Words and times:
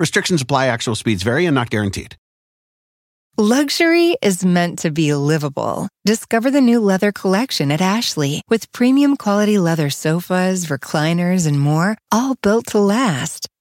Restrictions 0.00 0.42
apply, 0.42 0.66
actual 0.66 0.94
speeds 0.94 1.22
vary 1.22 1.46
and 1.46 1.54
not 1.54 1.70
guaranteed. 1.70 2.16
Luxury 3.36 4.16
is 4.20 4.44
meant 4.44 4.80
to 4.80 4.90
be 4.90 5.14
livable. 5.14 5.88
Discover 6.04 6.50
the 6.50 6.60
new 6.60 6.80
leather 6.80 7.12
collection 7.12 7.70
at 7.70 7.80
Ashley 7.80 8.42
with 8.48 8.72
premium 8.72 9.16
quality 9.16 9.58
leather 9.58 9.90
sofas, 9.90 10.66
recliners, 10.66 11.46
and 11.46 11.60
more, 11.60 11.96
all 12.10 12.34
built 12.42 12.66
to 12.68 12.80
last. 12.80 13.48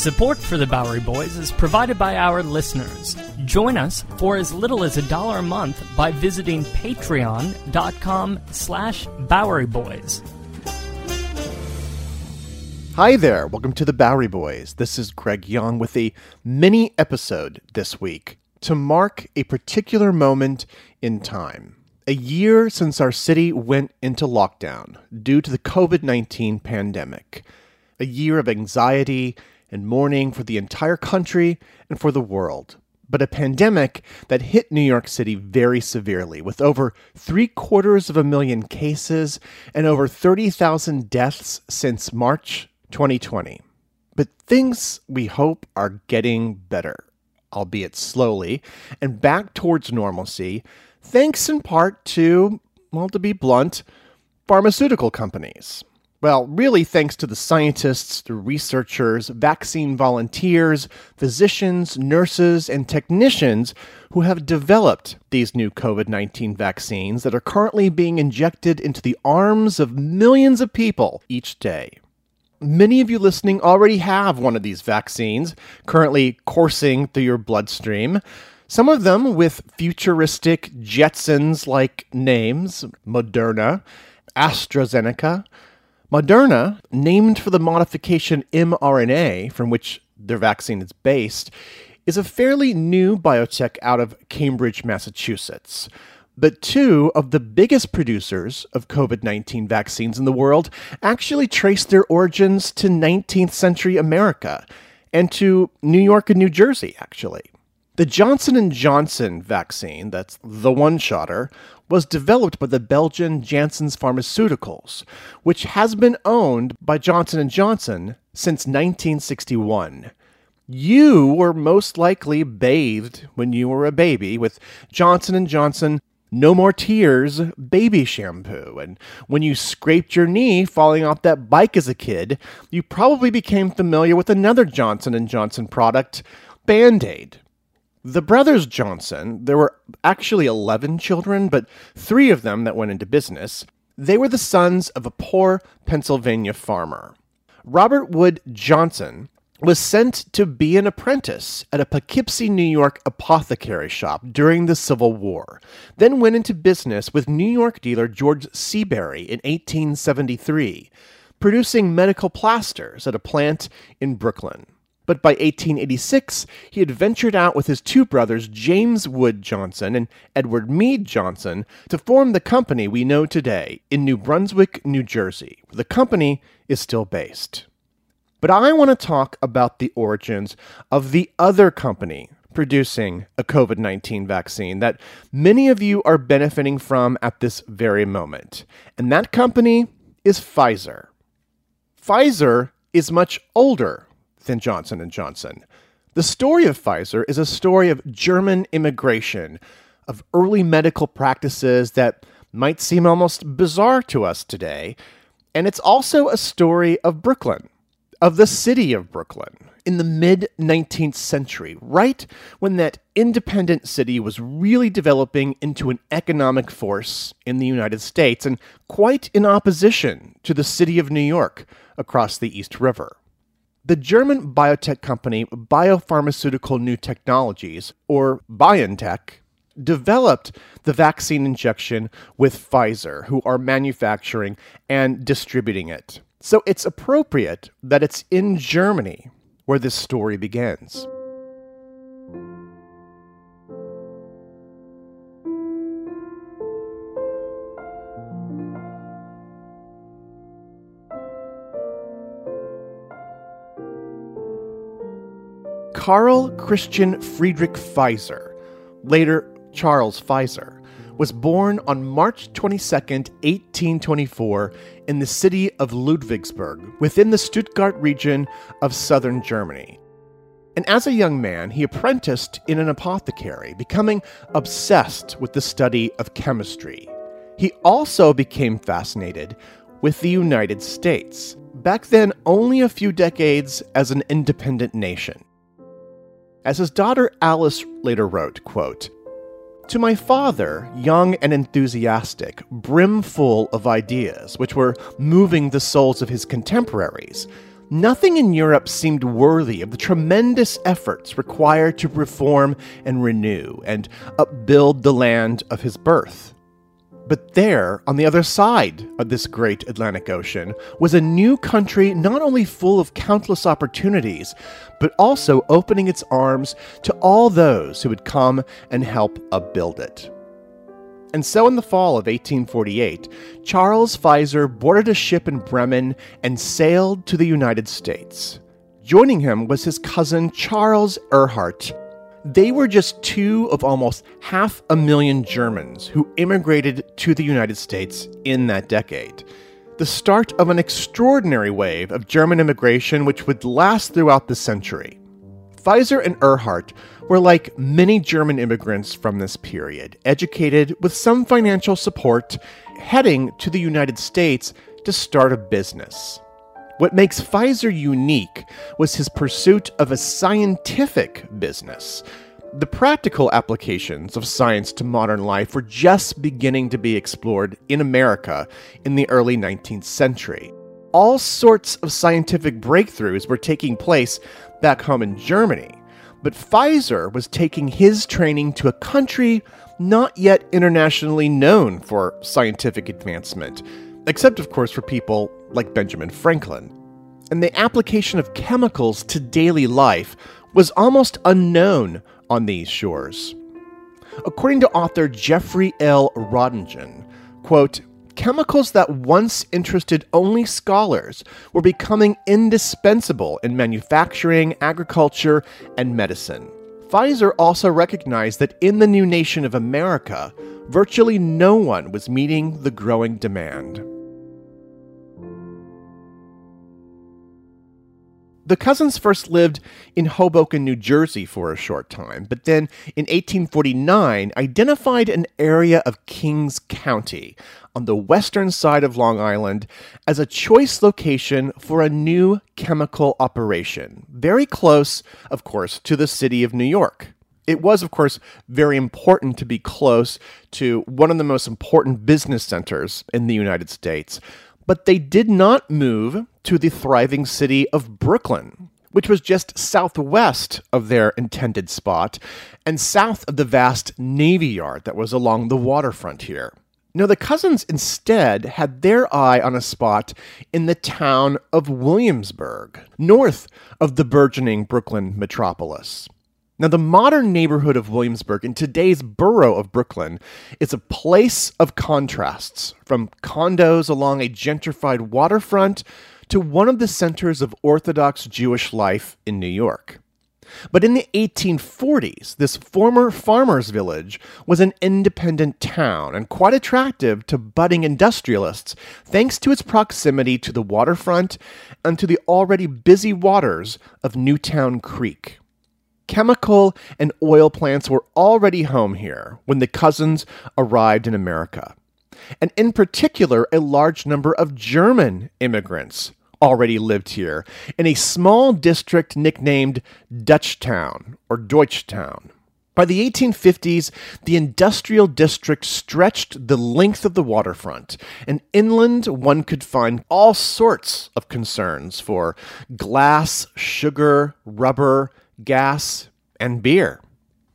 Support 0.00 0.38
for 0.38 0.56
the 0.56 0.66
Bowery 0.66 1.00
Boys 1.00 1.36
is 1.36 1.52
provided 1.52 1.98
by 1.98 2.16
our 2.16 2.42
listeners. 2.42 3.14
Join 3.44 3.76
us 3.76 4.02
for 4.16 4.38
as 4.38 4.50
little 4.50 4.82
as 4.82 4.96
a 4.96 5.02
dollar 5.02 5.40
a 5.40 5.42
month 5.42 5.86
by 5.94 6.10
visiting 6.10 6.64
patreon.com 6.64 8.40
slash 8.50 9.06
Bowery 9.28 9.66
Boys. 9.66 10.22
Hi 12.94 13.16
there, 13.16 13.46
welcome 13.46 13.74
to 13.74 13.84
the 13.84 13.92
Bowery 13.92 14.26
Boys. 14.26 14.72
This 14.72 14.98
is 14.98 15.10
Greg 15.10 15.46
Young 15.46 15.78
with 15.78 15.94
a 15.98 16.14
mini 16.42 16.94
episode 16.96 17.60
this 17.74 18.00
week 18.00 18.38
to 18.62 18.74
mark 18.74 19.26
a 19.36 19.44
particular 19.44 20.14
moment 20.14 20.64
in 21.02 21.20
time. 21.20 21.76
A 22.06 22.14
year 22.14 22.70
since 22.70 23.02
our 23.02 23.12
city 23.12 23.52
went 23.52 23.92
into 24.00 24.26
lockdown 24.26 24.96
due 25.22 25.42
to 25.42 25.50
the 25.50 25.58
COVID 25.58 26.02
19 26.02 26.58
pandemic. 26.60 27.44
A 27.98 28.06
year 28.06 28.38
of 28.38 28.48
anxiety 28.48 29.36
and 29.70 29.86
mourning 29.86 30.32
for 30.32 30.42
the 30.42 30.56
entire 30.56 30.96
country 30.96 31.58
and 31.88 32.00
for 32.00 32.12
the 32.12 32.20
world. 32.20 32.76
But 33.08 33.22
a 33.22 33.26
pandemic 33.26 34.02
that 34.28 34.42
hit 34.42 34.70
New 34.70 34.80
York 34.80 35.08
City 35.08 35.34
very 35.34 35.80
severely, 35.80 36.40
with 36.40 36.60
over 36.60 36.94
three 37.16 37.48
quarters 37.48 38.08
of 38.08 38.16
a 38.16 38.22
million 38.22 38.62
cases 38.62 39.40
and 39.74 39.86
over 39.86 40.06
30,000 40.06 41.10
deaths 41.10 41.60
since 41.68 42.12
March 42.12 42.68
2020. 42.92 43.60
But 44.14 44.28
things, 44.46 45.00
we 45.08 45.26
hope, 45.26 45.66
are 45.74 46.00
getting 46.06 46.54
better, 46.54 47.04
albeit 47.52 47.96
slowly, 47.96 48.62
and 49.00 49.20
back 49.20 49.54
towards 49.54 49.92
normalcy, 49.92 50.62
thanks 51.02 51.48
in 51.48 51.62
part 51.62 52.04
to, 52.04 52.60
well, 52.92 53.08
to 53.08 53.18
be 53.18 53.32
blunt, 53.32 53.82
pharmaceutical 54.46 55.10
companies. 55.10 55.82
Well, 56.22 56.46
really, 56.48 56.84
thanks 56.84 57.16
to 57.16 57.26
the 57.26 57.34
scientists, 57.34 58.20
the 58.20 58.34
researchers, 58.34 59.28
vaccine 59.28 59.96
volunteers, 59.96 60.86
physicians, 61.16 61.96
nurses, 61.96 62.68
and 62.68 62.86
technicians 62.86 63.74
who 64.12 64.20
have 64.20 64.44
developed 64.44 65.16
these 65.30 65.54
new 65.54 65.70
COVID 65.70 66.08
19 66.08 66.54
vaccines 66.54 67.22
that 67.22 67.34
are 67.34 67.40
currently 67.40 67.88
being 67.88 68.18
injected 68.18 68.80
into 68.80 69.00
the 69.00 69.16
arms 69.24 69.80
of 69.80 69.96
millions 69.96 70.60
of 70.60 70.74
people 70.74 71.22
each 71.30 71.58
day. 71.58 71.90
Many 72.60 73.00
of 73.00 73.08
you 73.08 73.18
listening 73.18 73.62
already 73.62 73.96
have 73.98 74.38
one 74.38 74.56
of 74.56 74.62
these 74.62 74.82
vaccines 74.82 75.56
currently 75.86 76.36
coursing 76.44 77.06
through 77.06 77.22
your 77.22 77.38
bloodstream. 77.38 78.20
Some 78.68 78.90
of 78.90 79.04
them 79.04 79.36
with 79.36 79.62
futuristic 79.78 80.70
Jetsons 80.82 81.66
like 81.66 82.06
names 82.12 82.84
Moderna, 83.06 83.82
AstraZeneca, 84.36 85.46
Moderna, 86.10 86.80
named 86.90 87.38
for 87.38 87.50
the 87.50 87.60
modification 87.60 88.42
mRNA 88.52 89.52
from 89.52 89.70
which 89.70 90.02
their 90.16 90.38
vaccine 90.38 90.82
is 90.82 90.90
based, 90.90 91.52
is 92.04 92.16
a 92.16 92.24
fairly 92.24 92.74
new 92.74 93.16
biotech 93.16 93.76
out 93.80 94.00
of 94.00 94.16
Cambridge, 94.28 94.84
Massachusetts. 94.84 95.88
But 96.36 96.62
two 96.62 97.12
of 97.14 97.30
the 97.30 97.38
biggest 97.38 97.92
producers 97.92 98.66
of 98.72 98.88
COVID 98.88 99.22
19 99.22 99.68
vaccines 99.68 100.18
in 100.18 100.24
the 100.24 100.32
world 100.32 100.68
actually 101.00 101.46
trace 101.46 101.84
their 101.84 102.04
origins 102.06 102.72
to 102.72 102.88
19th 102.88 103.52
century 103.52 103.96
America 103.96 104.66
and 105.12 105.30
to 105.32 105.70
New 105.80 106.00
York 106.00 106.28
and 106.28 106.38
New 106.40 106.48
Jersey, 106.48 106.96
actually. 106.98 107.49
The 108.00 108.06
Johnson 108.06 108.70
& 108.70 108.72
Johnson 108.72 109.42
vaccine, 109.42 110.08
that's 110.08 110.38
the 110.42 110.72
one-shotter, 110.72 111.50
was 111.90 112.06
developed 112.06 112.58
by 112.58 112.64
the 112.64 112.80
Belgian 112.80 113.42
Janssen's 113.42 113.94
Pharmaceuticals, 113.94 115.04
which 115.42 115.64
has 115.64 115.94
been 115.94 116.16
owned 116.24 116.74
by 116.80 116.96
Johnson 116.96 117.46
& 117.48 117.50
Johnson 117.50 118.16
since 118.32 118.60
1961. 118.60 120.12
You 120.66 121.26
were 121.26 121.52
most 121.52 121.98
likely 121.98 122.42
bathed 122.42 123.28
when 123.34 123.52
you 123.52 123.68
were 123.68 123.84
a 123.84 123.92
baby 123.92 124.38
with 124.38 124.58
Johnson 124.90 125.44
& 125.46 125.46
Johnson 125.46 126.00
no 126.30 126.54
More 126.54 126.72
Tears 126.72 127.42
baby 127.52 128.06
shampoo. 128.06 128.78
And 128.78 128.98
when 129.26 129.42
you 129.42 129.54
scraped 129.54 130.16
your 130.16 130.26
knee 130.26 130.64
falling 130.64 131.04
off 131.04 131.20
that 131.20 131.50
bike 131.50 131.76
as 131.76 131.86
a 131.86 131.94
kid, 131.94 132.38
you 132.70 132.82
probably 132.82 133.30
became 133.30 133.70
familiar 133.70 134.16
with 134.16 134.30
another 134.30 134.64
Johnson 134.64 135.26
& 135.26 135.28
Johnson 135.28 135.68
product, 135.68 136.22
Band-Aid. 136.64 137.40
The 138.04 138.22
brothers 138.22 138.64
Johnson, 138.64 139.44
there 139.44 139.58
were 139.58 139.76
actually 140.02 140.46
11 140.46 140.96
children, 140.98 141.48
but 141.48 141.68
three 141.94 142.30
of 142.30 142.40
them 142.40 142.64
that 142.64 142.74
went 142.74 142.90
into 142.90 143.04
business. 143.04 143.66
They 143.98 144.16
were 144.16 144.28
the 144.28 144.38
sons 144.38 144.88
of 144.90 145.04
a 145.04 145.10
poor 145.10 145.60
Pennsylvania 145.84 146.54
farmer. 146.54 147.14
Robert 147.62 148.08
Wood 148.10 148.40
Johnson 148.50 149.28
was 149.60 149.78
sent 149.78 150.14
to 150.32 150.46
be 150.46 150.78
an 150.78 150.86
apprentice 150.86 151.66
at 151.70 151.80
a 151.80 151.84
Poughkeepsie, 151.84 152.48
New 152.48 152.62
York 152.62 153.02
apothecary 153.04 153.90
shop 153.90 154.24
during 154.32 154.64
the 154.64 154.74
Civil 154.74 155.12
War, 155.12 155.60
then 155.98 156.20
went 156.20 156.36
into 156.36 156.54
business 156.54 157.12
with 157.12 157.28
New 157.28 157.50
York 157.50 157.82
dealer 157.82 158.08
George 158.08 158.46
Seabury 158.54 159.20
in 159.20 159.40
1873, 159.44 160.90
producing 161.38 161.94
medical 161.94 162.30
plasters 162.30 163.06
at 163.06 163.14
a 163.14 163.18
plant 163.18 163.68
in 164.00 164.14
Brooklyn 164.14 164.64
but 165.10 165.22
by 165.22 165.30
1886 165.30 166.46
he 166.70 166.78
had 166.78 166.92
ventured 166.92 167.34
out 167.34 167.56
with 167.56 167.66
his 167.66 167.80
two 167.80 168.04
brothers, 168.04 168.46
James 168.46 169.08
Wood 169.08 169.42
Johnson 169.42 169.96
and 169.96 170.06
Edward 170.36 170.70
Mead 170.70 171.04
Johnson, 171.04 171.66
to 171.88 171.98
form 171.98 172.30
the 172.30 172.38
company 172.38 172.86
we 172.86 173.02
know 173.02 173.26
today 173.26 173.80
in 173.90 174.04
New 174.04 174.16
Brunswick, 174.16 174.86
New 174.86 175.02
Jersey, 175.02 175.64
where 175.66 175.78
the 175.78 175.82
company 175.82 176.40
is 176.68 176.78
still 176.78 177.04
based. 177.04 177.66
But 178.40 178.52
I 178.52 178.72
want 178.72 178.90
to 178.90 178.94
talk 178.94 179.36
about 179.42 179.80
the 179.80 179.92
origins 179.96 180.56
of 180.92 181.10
the 181.10 181.28
other 181.40 181.72
company 181.72 182.30
producing 182.54 183.26
a 183.36 183.42
COVID 183.42 183.78
19 183.78 184.28
vaccine 184.28 184.78
that 184.78 185.00
many 185.32 185.68
of 185.68 185.82
you 185.82 186.04
are 186.04 186.18
benefiting 186.18 186.78
from 186.78 187.18
at 187.20 187.40
this 187.40 187.64
very 187.66 188.04
moment. 188.04 188.64
And 188.96 189.10
that 189.10 189.32
company 189.32 189.88
is 190.24 190.38
Pfizer. 190.38 191.08
Pfizer 192.00 192.70
is 192.92 193.10
much 193.10 193.40
older 193.56 194.06
than 194.44 194.58
Johnson 194.58 195.08
& 195.10 195.10
Johnson. 195.10 195.64
The 196.14 196.22
story 196.22 196.64
of 196.64 196.82
Pfizer 196.82 197.24
is 197.28 197.38
a 197.38 197.46
story 197.46 197.88
of 197.88 198.04
German 198.10 198.66
immigration, 198.72 199.60
of 200.08 200.24
early 200.34 200.62
medical 200.62 201.06
practices 201.06 201.92
that 201.92 202.26
might 202.52 202.80
seem 202.80 203.06
almost 203.06 203.56
bizarre 203.56 204.02
to 204.02 204.24
us 204.24 204.42
today, 204.42 204.96
and 205.54 205.66
it's 205.66 205.78
also 205.78 206.28
a 206.28 206.36
story 206.36 206.98
of 207.00 207.22
Brooklyn, 207.22 207.68
of 208.20 208.36
the 208.36 208.46
city 208.46 208.92
of 208.92 209.12
Brooklyn 209.12 209.56
in 209.86 209.98
the 209.98 210.04
mid 210.04 210.48
19th 210.58 211.14
century, 211.14 211.76
right 211.80 212.26
when 212.58 212.76
that 212.76 212.98
independent 213.14 213.88
city 213.88 214.20
was 214.20 214.40
really 214.40 214.90
developing 214.90 215.56
into 215.60 215.90
an 215.90 215.98
economic 216.10 216.70
force 216.70 217.34
in 217.46 217.58
the 217.58 217.66
United 217.66 218.00
States 218.00 218.44
and 218.44 218.58
quite 218.88 219.30
in 219.32 219.46
opposition 219.46 220.34
to 220.42 220.54
the 220.54 220.64
city 220.64 220.98
of 220.98 221.10
New 221.10 221.20
York 221.20 221.66
across 221.96 222.36
the 222.36 222.56
East 222.58 222.80
River. 222.80 223.16
The 223.90 223.96
German 223.96 224.54
biotech 224.54 225.00
company 225.00 225.46
Biopharmaceutical 225.46 226.80
New 226.80 226.96
Technologies, 226.96 227.92
or 228.06 228.40
BioNTech, 228.48 229.40
developed 229.82 230.56
the 230.84 230.92
vaccine 230.92 231.44
injection 231.44 232.08
with 232.36 232.54
Pfizer, 232.54 233.26
who 233.26 233.42
are 233.44 233.58
manufacturing 233.58 234.56
and 234.88 235.24
distributing 235.24 235.88
it. 235.88 236.20
So 236.38 236.62
it's 236.66 236.86
appropriate 236.86 237.70
that 237.82 238.04
it's 238.04 238.24
in 238.30 238.58
Germany 238.58 239.28
where 239.64 239.80
this 239.80 239.96
story 239.96 240.36
begins. 240.36 241.08
Carl 256.00 256.48
Christian 256.52 257.20
Friedrich 257.20 257.74
Pfizer, 257.74 258.54
later 259.04 259.54
Charles 259.74 260.18
Pfizer, 260.18 260.80
was 261.18 261.30
born 261.30 261.78
on 261.86 262.02
March 262.02 262.50
22, 262.54 262.94
1824, 262.94 264.72
in 265.08 265.18
the 265.18 265.26
city 265.26 265.70
of 265.72 265.90
Ludwigsburg, 265.90 266.98
within 267.00 267.28
the 267.28 267.36
Stuttgart 267.36 267.94
region 267.96 268.48
of 268.80 268.94
southern 268.94 269.42
Germany. 269.42 270.00
And 270.74 270.88
as 270.88 271.06
a 271.06 271.12
young 271.12 271.38
man, 271.38 271.68
he 271.68 271.82
apprenticed 271.82 272.60
in 272.66 272.78
an 272.78 272.88
apothecary, 272.88 273.74
becoming 273.74 274.22
obsessed 274.54 275.38
with 275.38 275.52
the 275.52 275.60
study 275.60 276.10
of 276.14 276.32
chemistry. 276.32 277.10
He 277.58 277.72
also 277.84 278.32
became 278.32 278.78
fascinated 278.78 279.54
with 280.00 280.18
the 280.22 280.30
United 280.30 280.80
States, 280.80 281.58
back 281.74 282.06
then 282.06 282.32
only 282.46 282.80
a 282.80 282.88
few 282.88 283.12
decades 283.12 283.82
as 283.94 284.10
an 284.10 284.22
independent 284.30 284.94
nation. 284.94 285.44
As 286.64 286.76
his 286.78 286.90
daughter 286.90 287.30
Alice 287.40 287.84
later 288.02 288.28
wrote, 288.28 288.62
quote, 288.64 289.08
to 289.88 289.98
my 289.98 290.14
father, 290.14 290.88
young 290.94 291.34
and 291.36 291.52
enthusiastic, 291.52 292.62
brimful 292.70 293.68
of 293.72 293.88
ideas 293.88 294.56
which 294.56 294.76
were 294.76 294.94
moving 295.18 295.70
the 295.70 295.80
souls 295.80 296.22
of 296.22 296.28
his 296.28 296.44
contemporaries, 296.44 297.48
nothing 297.88 298.36
in 298.36 298.52
Europe 298.52 298.88
seemed 298.88 299.24
worthy 299.24 299.82
of 299.82 299.90
the 299.90 299.96
tremendous 299.96 300.78
efforts 300.84 301.36
required 301.36 301.98
to 301.98 302.08
reform 302.08 302.76
and 303.04 303.24
renew 303.24 303.80
and 303.84 304.08
upbuild 304.38 305.02
the 305.02 305.12
land 305.12 305.64
of 305.70 305.80
his 305.80 305.96
birth. 305.96 306.54
But 307.28 307.54
there, 307.54 308.02
on 308.06 308.16
the 308.16 308.26
other 308.26 308.42
side 308.42 309.06
of 309.18 309.28
this 309.28 309.46
great 309.46 309.88
Atlantic 309.88 310.28
Ocean, 310.28 310.74
was 310.98 311.14
a 311.14 311.20
new 311.20 311.56
country 311.56 312.12
not 312.12 312.42
only 312.42 312.64
full 312.64 312.98
of 312.98 313.14
countless 313.14 313.66
opportunities, 313.66 314.54
but 314.98 315.14
also 315.18 315.64
opening 315.68 316.08
its 316.08 316.24
arms 316.30 316.74
to 317.04 317.12
all 317.14 317.48
those 317.48 318.02
who 318.02 318.08
would 318.08 318.24
come 318.24 318.64
and 318.90 319.04
help 319.04 319.38
upbuild 319.52 320.00
it. 320.00 320.30
And 321.32 321.46
so, 321.46 321.68
in 321.68 321.76
the 321.76 321.82
fall 321.82 322.12
of 322.12 322.26
1848, 322.26 323.28
Charles 323.64 324.16
Pfizer 324.16 324.66
boarded 324.66 325.06
a 325.08 325.14
ship 325.14 325.46
in 325.46 325.58
Bremen 325.58 326.16
and 326.42 326.58
sailed 326.58 327.26
to 327.26 327.36
the 327.36 327.46
United 327.46 327.86
States. 327.86 328.58
Joining 329.04 329.40
him 329.40 329.66
was 329.68 329.84
his 329.84 329.98
cousin 329.98 330.50
Charles 330.50 331.18
Erhardt, 331.30 331.92
they 332.44 332.72
were 332.72 332.88
just 332.88 333.22
two 333.22 333.70
of 333.70 333.84
almost 333.84 334.24
half 334.40 334.82
a 334.90 334.96
million 334.96 335.44
Germans 335.44 336.06
who 336.06 336.28
immigrated 336.36 337.04
to 337.18 337.34
the 337.34 337.44
United 337.44 337.76
States 337.76 338.28
in 338.44 338.66
that 338.68 338.88
decade. 338.88 339.44
The 339.98 340.06
start 340.06 340.52
of 340.54 340.70
an 340.70 340.78
extraordinary 340.78 341.70
wave 341.70 342.10
of 342.10 342.26
German 342.26 342.58
immigration 342.58 343.26
which 343.26 343.46
would 343.46 343.64
last 343.64 344.14
throughout 344.14 344.48
the 344.48 344.54
century. 344.54 345.20
Pfizer 345.76 346.24
and 346.24 346.38
Erhardt 346.40 346.92
were 347.28 347.38
like 347.38 347.78
many 347.78 348.20
German 348.20 348.58
immigrants 348.58 349.14
from 349.14 349.38
this 349.38 349.56
period, 349.56 350.18
educated 350.24 350.96
with 351.00 351.14
some 351.14 351.44
financial 351.44 351.96
support, 351.96 352.56
heading 352.98 353.50
to 353.58 353.70
the 353.70 353.80
United 353.80 354.18
States 354.18 354.74
to 355.04 355.12
start 355.12 355.52
a 355.52 355.56
business. 355.56 356.40
What 357.00 357.14
makes 357.14 357.40
Pfizer 357.40 357.90
unique 357.90 358.66
was 358.98 359.14
his 359.14 359.30
pursuit 359.30 359.90
of 359.98 360.12
a 360.12 360.18
scientific 360.18 361.46
business. 361.58 362.22
The 362.74 362.84
practical 362.84 363.50
applications 363.54 364.36
of 364.36 364.46
science 364.46 364.92
to 364.92 365.04
modern 365.04 365.44
life 365.44 365.74
were 365.74 365.80
just 365.80 366.42
beginning 366.42 366.90
to 366.90 366.98
be 366.98 367.16
explored 367.16 367.78
in 367.88 368.02
America 368.02 368.68
in 369.06 369.14
the 369.14 369.26
early 369.30 369.56
19th 369.56 370.04
century. 370.04 370.74
All 371.12 371.38
sorts 371.38 371.96
of 371.96 372.12
scientific 372.12 372.82
breakthroughs 372.82 373.48
were 373.48 373.56
taking 373.56 373.96
place 373.96 374.38
back 374.82 375.00
home 375.00 375.22
in 375.22 375.38
Germany, 375.38 375.94
but 376.42 376.52
Pfizer 376.52 377.32
was 377.32 377.48
taking 377.48 377.88
his 377.88 378.26
training 378.26 378.74
to 378.74 378.88
a 378.88 378.92
country 378.92 379.62
not 379.98 380.36
yet 380.36 380.68
internationally 380.70 381.48
known 381.48 381.98
for 381.98 382.34
scientific 382.42 383.08
advancement 383.08 383.82
except, 384.26 384.60
of 384.60 384.70
course, 384.70 384.90
for 384.90 385.02
people 385.02 385.50
like 385.72 385.94
Benjamin 385.94 386.30
Franklin. 386.30 386.94
And 387.50 387.62
the 387.62 387.76
application 387.78 388.38
of 388.38 388.54
chemicals 388.54 389.24
to 389.24 389.40
daily 389.40 389.86
life 389.86 390.36
was 390.74 390.90
almost 390.92 391.38
unknown 391.44 392.22
on 392.48 392.66
these 392.66 392.88
shores. 392.88 393.54
According 394.46 394.80
to 394.80 394.90
author 394.90 395.28
Jeffrey 395.28 395.92
L. 396.00 396.30
Rodengen, 396.36 397.28
quote, 397.62 398.00
chemicals 398.36 398.92
that 398.92 399.10
once 399.10 399.66
interested 399.72 400.24
only 400.32 400.64
scholars 400.64 401.44
were 401.72 401.82
becoming 401.82 402.36
indispensable 402.46 403.58
in 403.62 403.76
manufacturing, 403.76 404.74
agriculture, 404.80 405.62
and 405.98 406.16
medicine. 406.16 406.70
Pfizer 407.08 407.52
also 407.58 407.90
recognized 407.90 408.60
that 408.60 408.78
in 408.80 409.00
the 409.00 409.06
new 409.06 409.26
nation 409.26 409.64
of 409.64 409.74
America, 409.74 410.54
virtually 410.88 411.38
no 411.38 411.74
one 411.74 412.12
was 412.12 412.28
meeting 412.28 412.82
the 412.82 412.90
growing 412.90 413.36
demand. 413.36 414.00
The 418.66 418.76
cousins 418.76 419.16
first 419.16 419.50
lived 419.50 419.80
in 420.14 420.26
Hoboken, 420.26 420.84
New 420.84 420.94
Jersey 420.94 421.44
for 421.44 421.72
a 421.72 421.76
short 421.76 422.10
time, 422.10 422.46
but 422.48 422.64
then 422.64 422.88
in 423.16 423.22
1849 423.22 424.52
identified 424.56 425.28
an 425.28 425.46
area 425.58 426.02
of 426.04 426.24
Kings 426.26 426.78
County 426.78 427.56
on 427.96 428.04
the 428.04 428.14
western 428.14 428.70
side 428.70 429.02
of 429.02 429.16
Long 429.16 429.40
Island 429.40 429.86
as 430.26 430.38
a 430.38 430.46
choice 430.46 431.02
location 431.02 431.72
for 431.78 432.02
a 432.02 432.10
new 432.10 432.60
chemical 432.76 433.34
operation, 433.40 434.26
very 434.30 434.66
close, 434.66 435.22
of 435.50 435.64
course, 435.64 435.98
to 436.00 436.14
the 436.14 436.26
city 436.26 436.62
of 436.62 436.74
New 436.74 436.84
York. 436.84 437.28
It 437.66 437.82
was, 437.82 438.02
of 438.02 438.10
course, 438.10 438.38
very 438.68 438.96
important 438.96 439.56
to 439.58 439.64
be 439.64 439.78
close 439.78 440.38
to 440.72 441.00
one 441.02 441.30
of 441.30 441.38
the 441.38 441.44
most 441.44 441.66
important 441.66 442.26
business 442.26 442.64
centers 442.64 443.24
in 443.32 443.46
the 443.46 443.54
United 443.54 443.88
States, 443.90 444.40
but 444.86 445.06
they 445.06 445.18
did 445.18 445.48
not 445.48 445.90
move 445.90 446.46
to 446.64 446.78
the 446.78 446.88
thriving 446.88 447.46
city 447.46 447.88
of 447.90 448.18
Brooklyn, 448.18 448.90
which 449.12 449.28
was 449.28 449.40
just 449.40 449.78
southwest 449.78 450.80
of 450.92 451.08
their 451.08 451.30
intended 451.30 451.90
spot 451.90 452.38
and 452.86 453.00
south 453.00 453.44
of 453.48 453.56
the 453.56 453.64
vast 453.64 454.18
Navy 454.18 454.68
Yard 454.68 455.04
that 455.04 455.16
was 455.16 455.32
along 455.32 455.68
the 455.68 455.76
waterfront 455.76 456.42
here. 456.42 456.72
No, 457.12 457.26
the 457.26 457.34
cousins 457.34 457.84
instead 457.84 458.64
had 458.64 459.02
their 459.02 459.32
eye 459.34 459.58
on 459.58 459.74
a 459.74 459.80
spot 459.80 460.32
in 460.72 460.86
the 460.86 460.94
town 460.94 461.58
of 461.72 461.88
Williamsburg, 461.88 463.00
north 463.18 463.66
of 464.00 464.14
the 464.14 464.24
burgeoning 464.24 464.84
Brooklyn 464.84 465.34
metropolis. 465.36 466.28
Now, 466.78 466.88
the 466.88 466.98
modern 466.98 467.52
neighborhood 467.52 467.96
of 467.96 468.08
Williamsburg 468.08 468.64
in 468.64 468.72
today's 468.72 469.22
borough 469.22 469.74
of 469.74 469.92
Brooklyn 469.92 470.38
is 470.78 470.94
a 470.94 470.98
place 470.98 471.70
of 471.80 471.94
contrasts, 471.94 472.94
from 473.04 473.28
condos 473.42 474.08
along 474.08 474.40
a 474.40 474.48
gentrified 474.48 475.20
waterfront 475.20 476.04
to 476.50 476.60
one 476.60 476.88
of 476.88 476.98
the 476.98 477.08
centers 477.08 477.62
of 477.62 477.74
Orthodox 477.82 478.46
Jewish 478.46 478.92
life 478.92 479.36
in 479.46 479.58
New 479.58 479.66
York. 479.66 480.20
But 480.92 481.02
in 481.02 481.14
the 481.14 481.26
1840s, 481.34 482.56
this 482.56 482.76
former 482.76 483.30
farmer's 483.30 483.90
village 483.90 484.38
was 484.66 484.80
an 484.80 484.92
independent 485.00 485.80
town 485.80 486.34
and 486.34 486.48
quite 486.48 486.74
attractive 486.74 487.46
to 487.46 487.58
budding 487.58 488.04
industrialists 488.04 488.94
thanks 489.24 489.58
to 489.60 489.72
its 489.72 489.82
proximity 489.82 490.58
to 490.58 490.72
the 490.72 490.82
waterfront 490.82 491.58
and 492.04 492.18
to 492.18 492.26
the 492.26 492.38
already 492.46 492.86
busy 492.86 493.32
waters 493.32 493.98
of 494.22 494.36
Newtown 494.36 495.00
Creek 495.00 495.58
chemical 496.30 496.96
and 497.18 497.32
oil 497.42 497.68
plants 497.68 498.08
were 498.08 498.24
already 498.36 498.84
home 498.84 499.14
here 499.14 499.58
when 499.66 499.80
the 499.80 499.86
cousins 499.88 500.46
arrived 500.78 501.26
in 501.26 501.34
America. 501.34 501.96
And 502.60 502.72
in 502.76 502.92
particular, 502.92 503.66
a 503.72 503.80
large 503.80 504.26
number 504.26 504.54
of 504.54 504.76
German 504.76 505.50
immigrants 505.58 506.30
already 506.62 506.98
lived 506.98 507.30
here 507.30 507.64
in 507.98 508.06
a 508.06 508.14
small 508.14 508.72
district 508.72 509.36
nicknamed 509.36 510.02
Dutchtown 510.32 511.36
or 511.48 511.56
Deutschtown. 511.56 512.50
By 512.94 513.04
the 513.04 513.30
1850s, 513.30 514.10
the 514.44 514.56
industrial 514.56 515.26
district 515.26 515.84
stretched 515.84 516.66
the 516.66 516.76
length 516.76 517.24
of 517.24 517.34
the 517.34 517.42
waterfront, 517.42 518.16
and 518.46 518.60
inland 518.72 519.26
one 519.26 519.62
could 519.62 519.84
find 519.84 520.24
all 520.28 520.54
sorts 520.54 521.30
of 521.34 521.48
concerns 521.48 522.20
for 522.20 522.56
glass, 522.96 523.66
sugar, 523.76 524.54
rubber, 524.66 525.30
gas, 525.64 526.28
and 526.58 526.82
beer. 526.82 527.22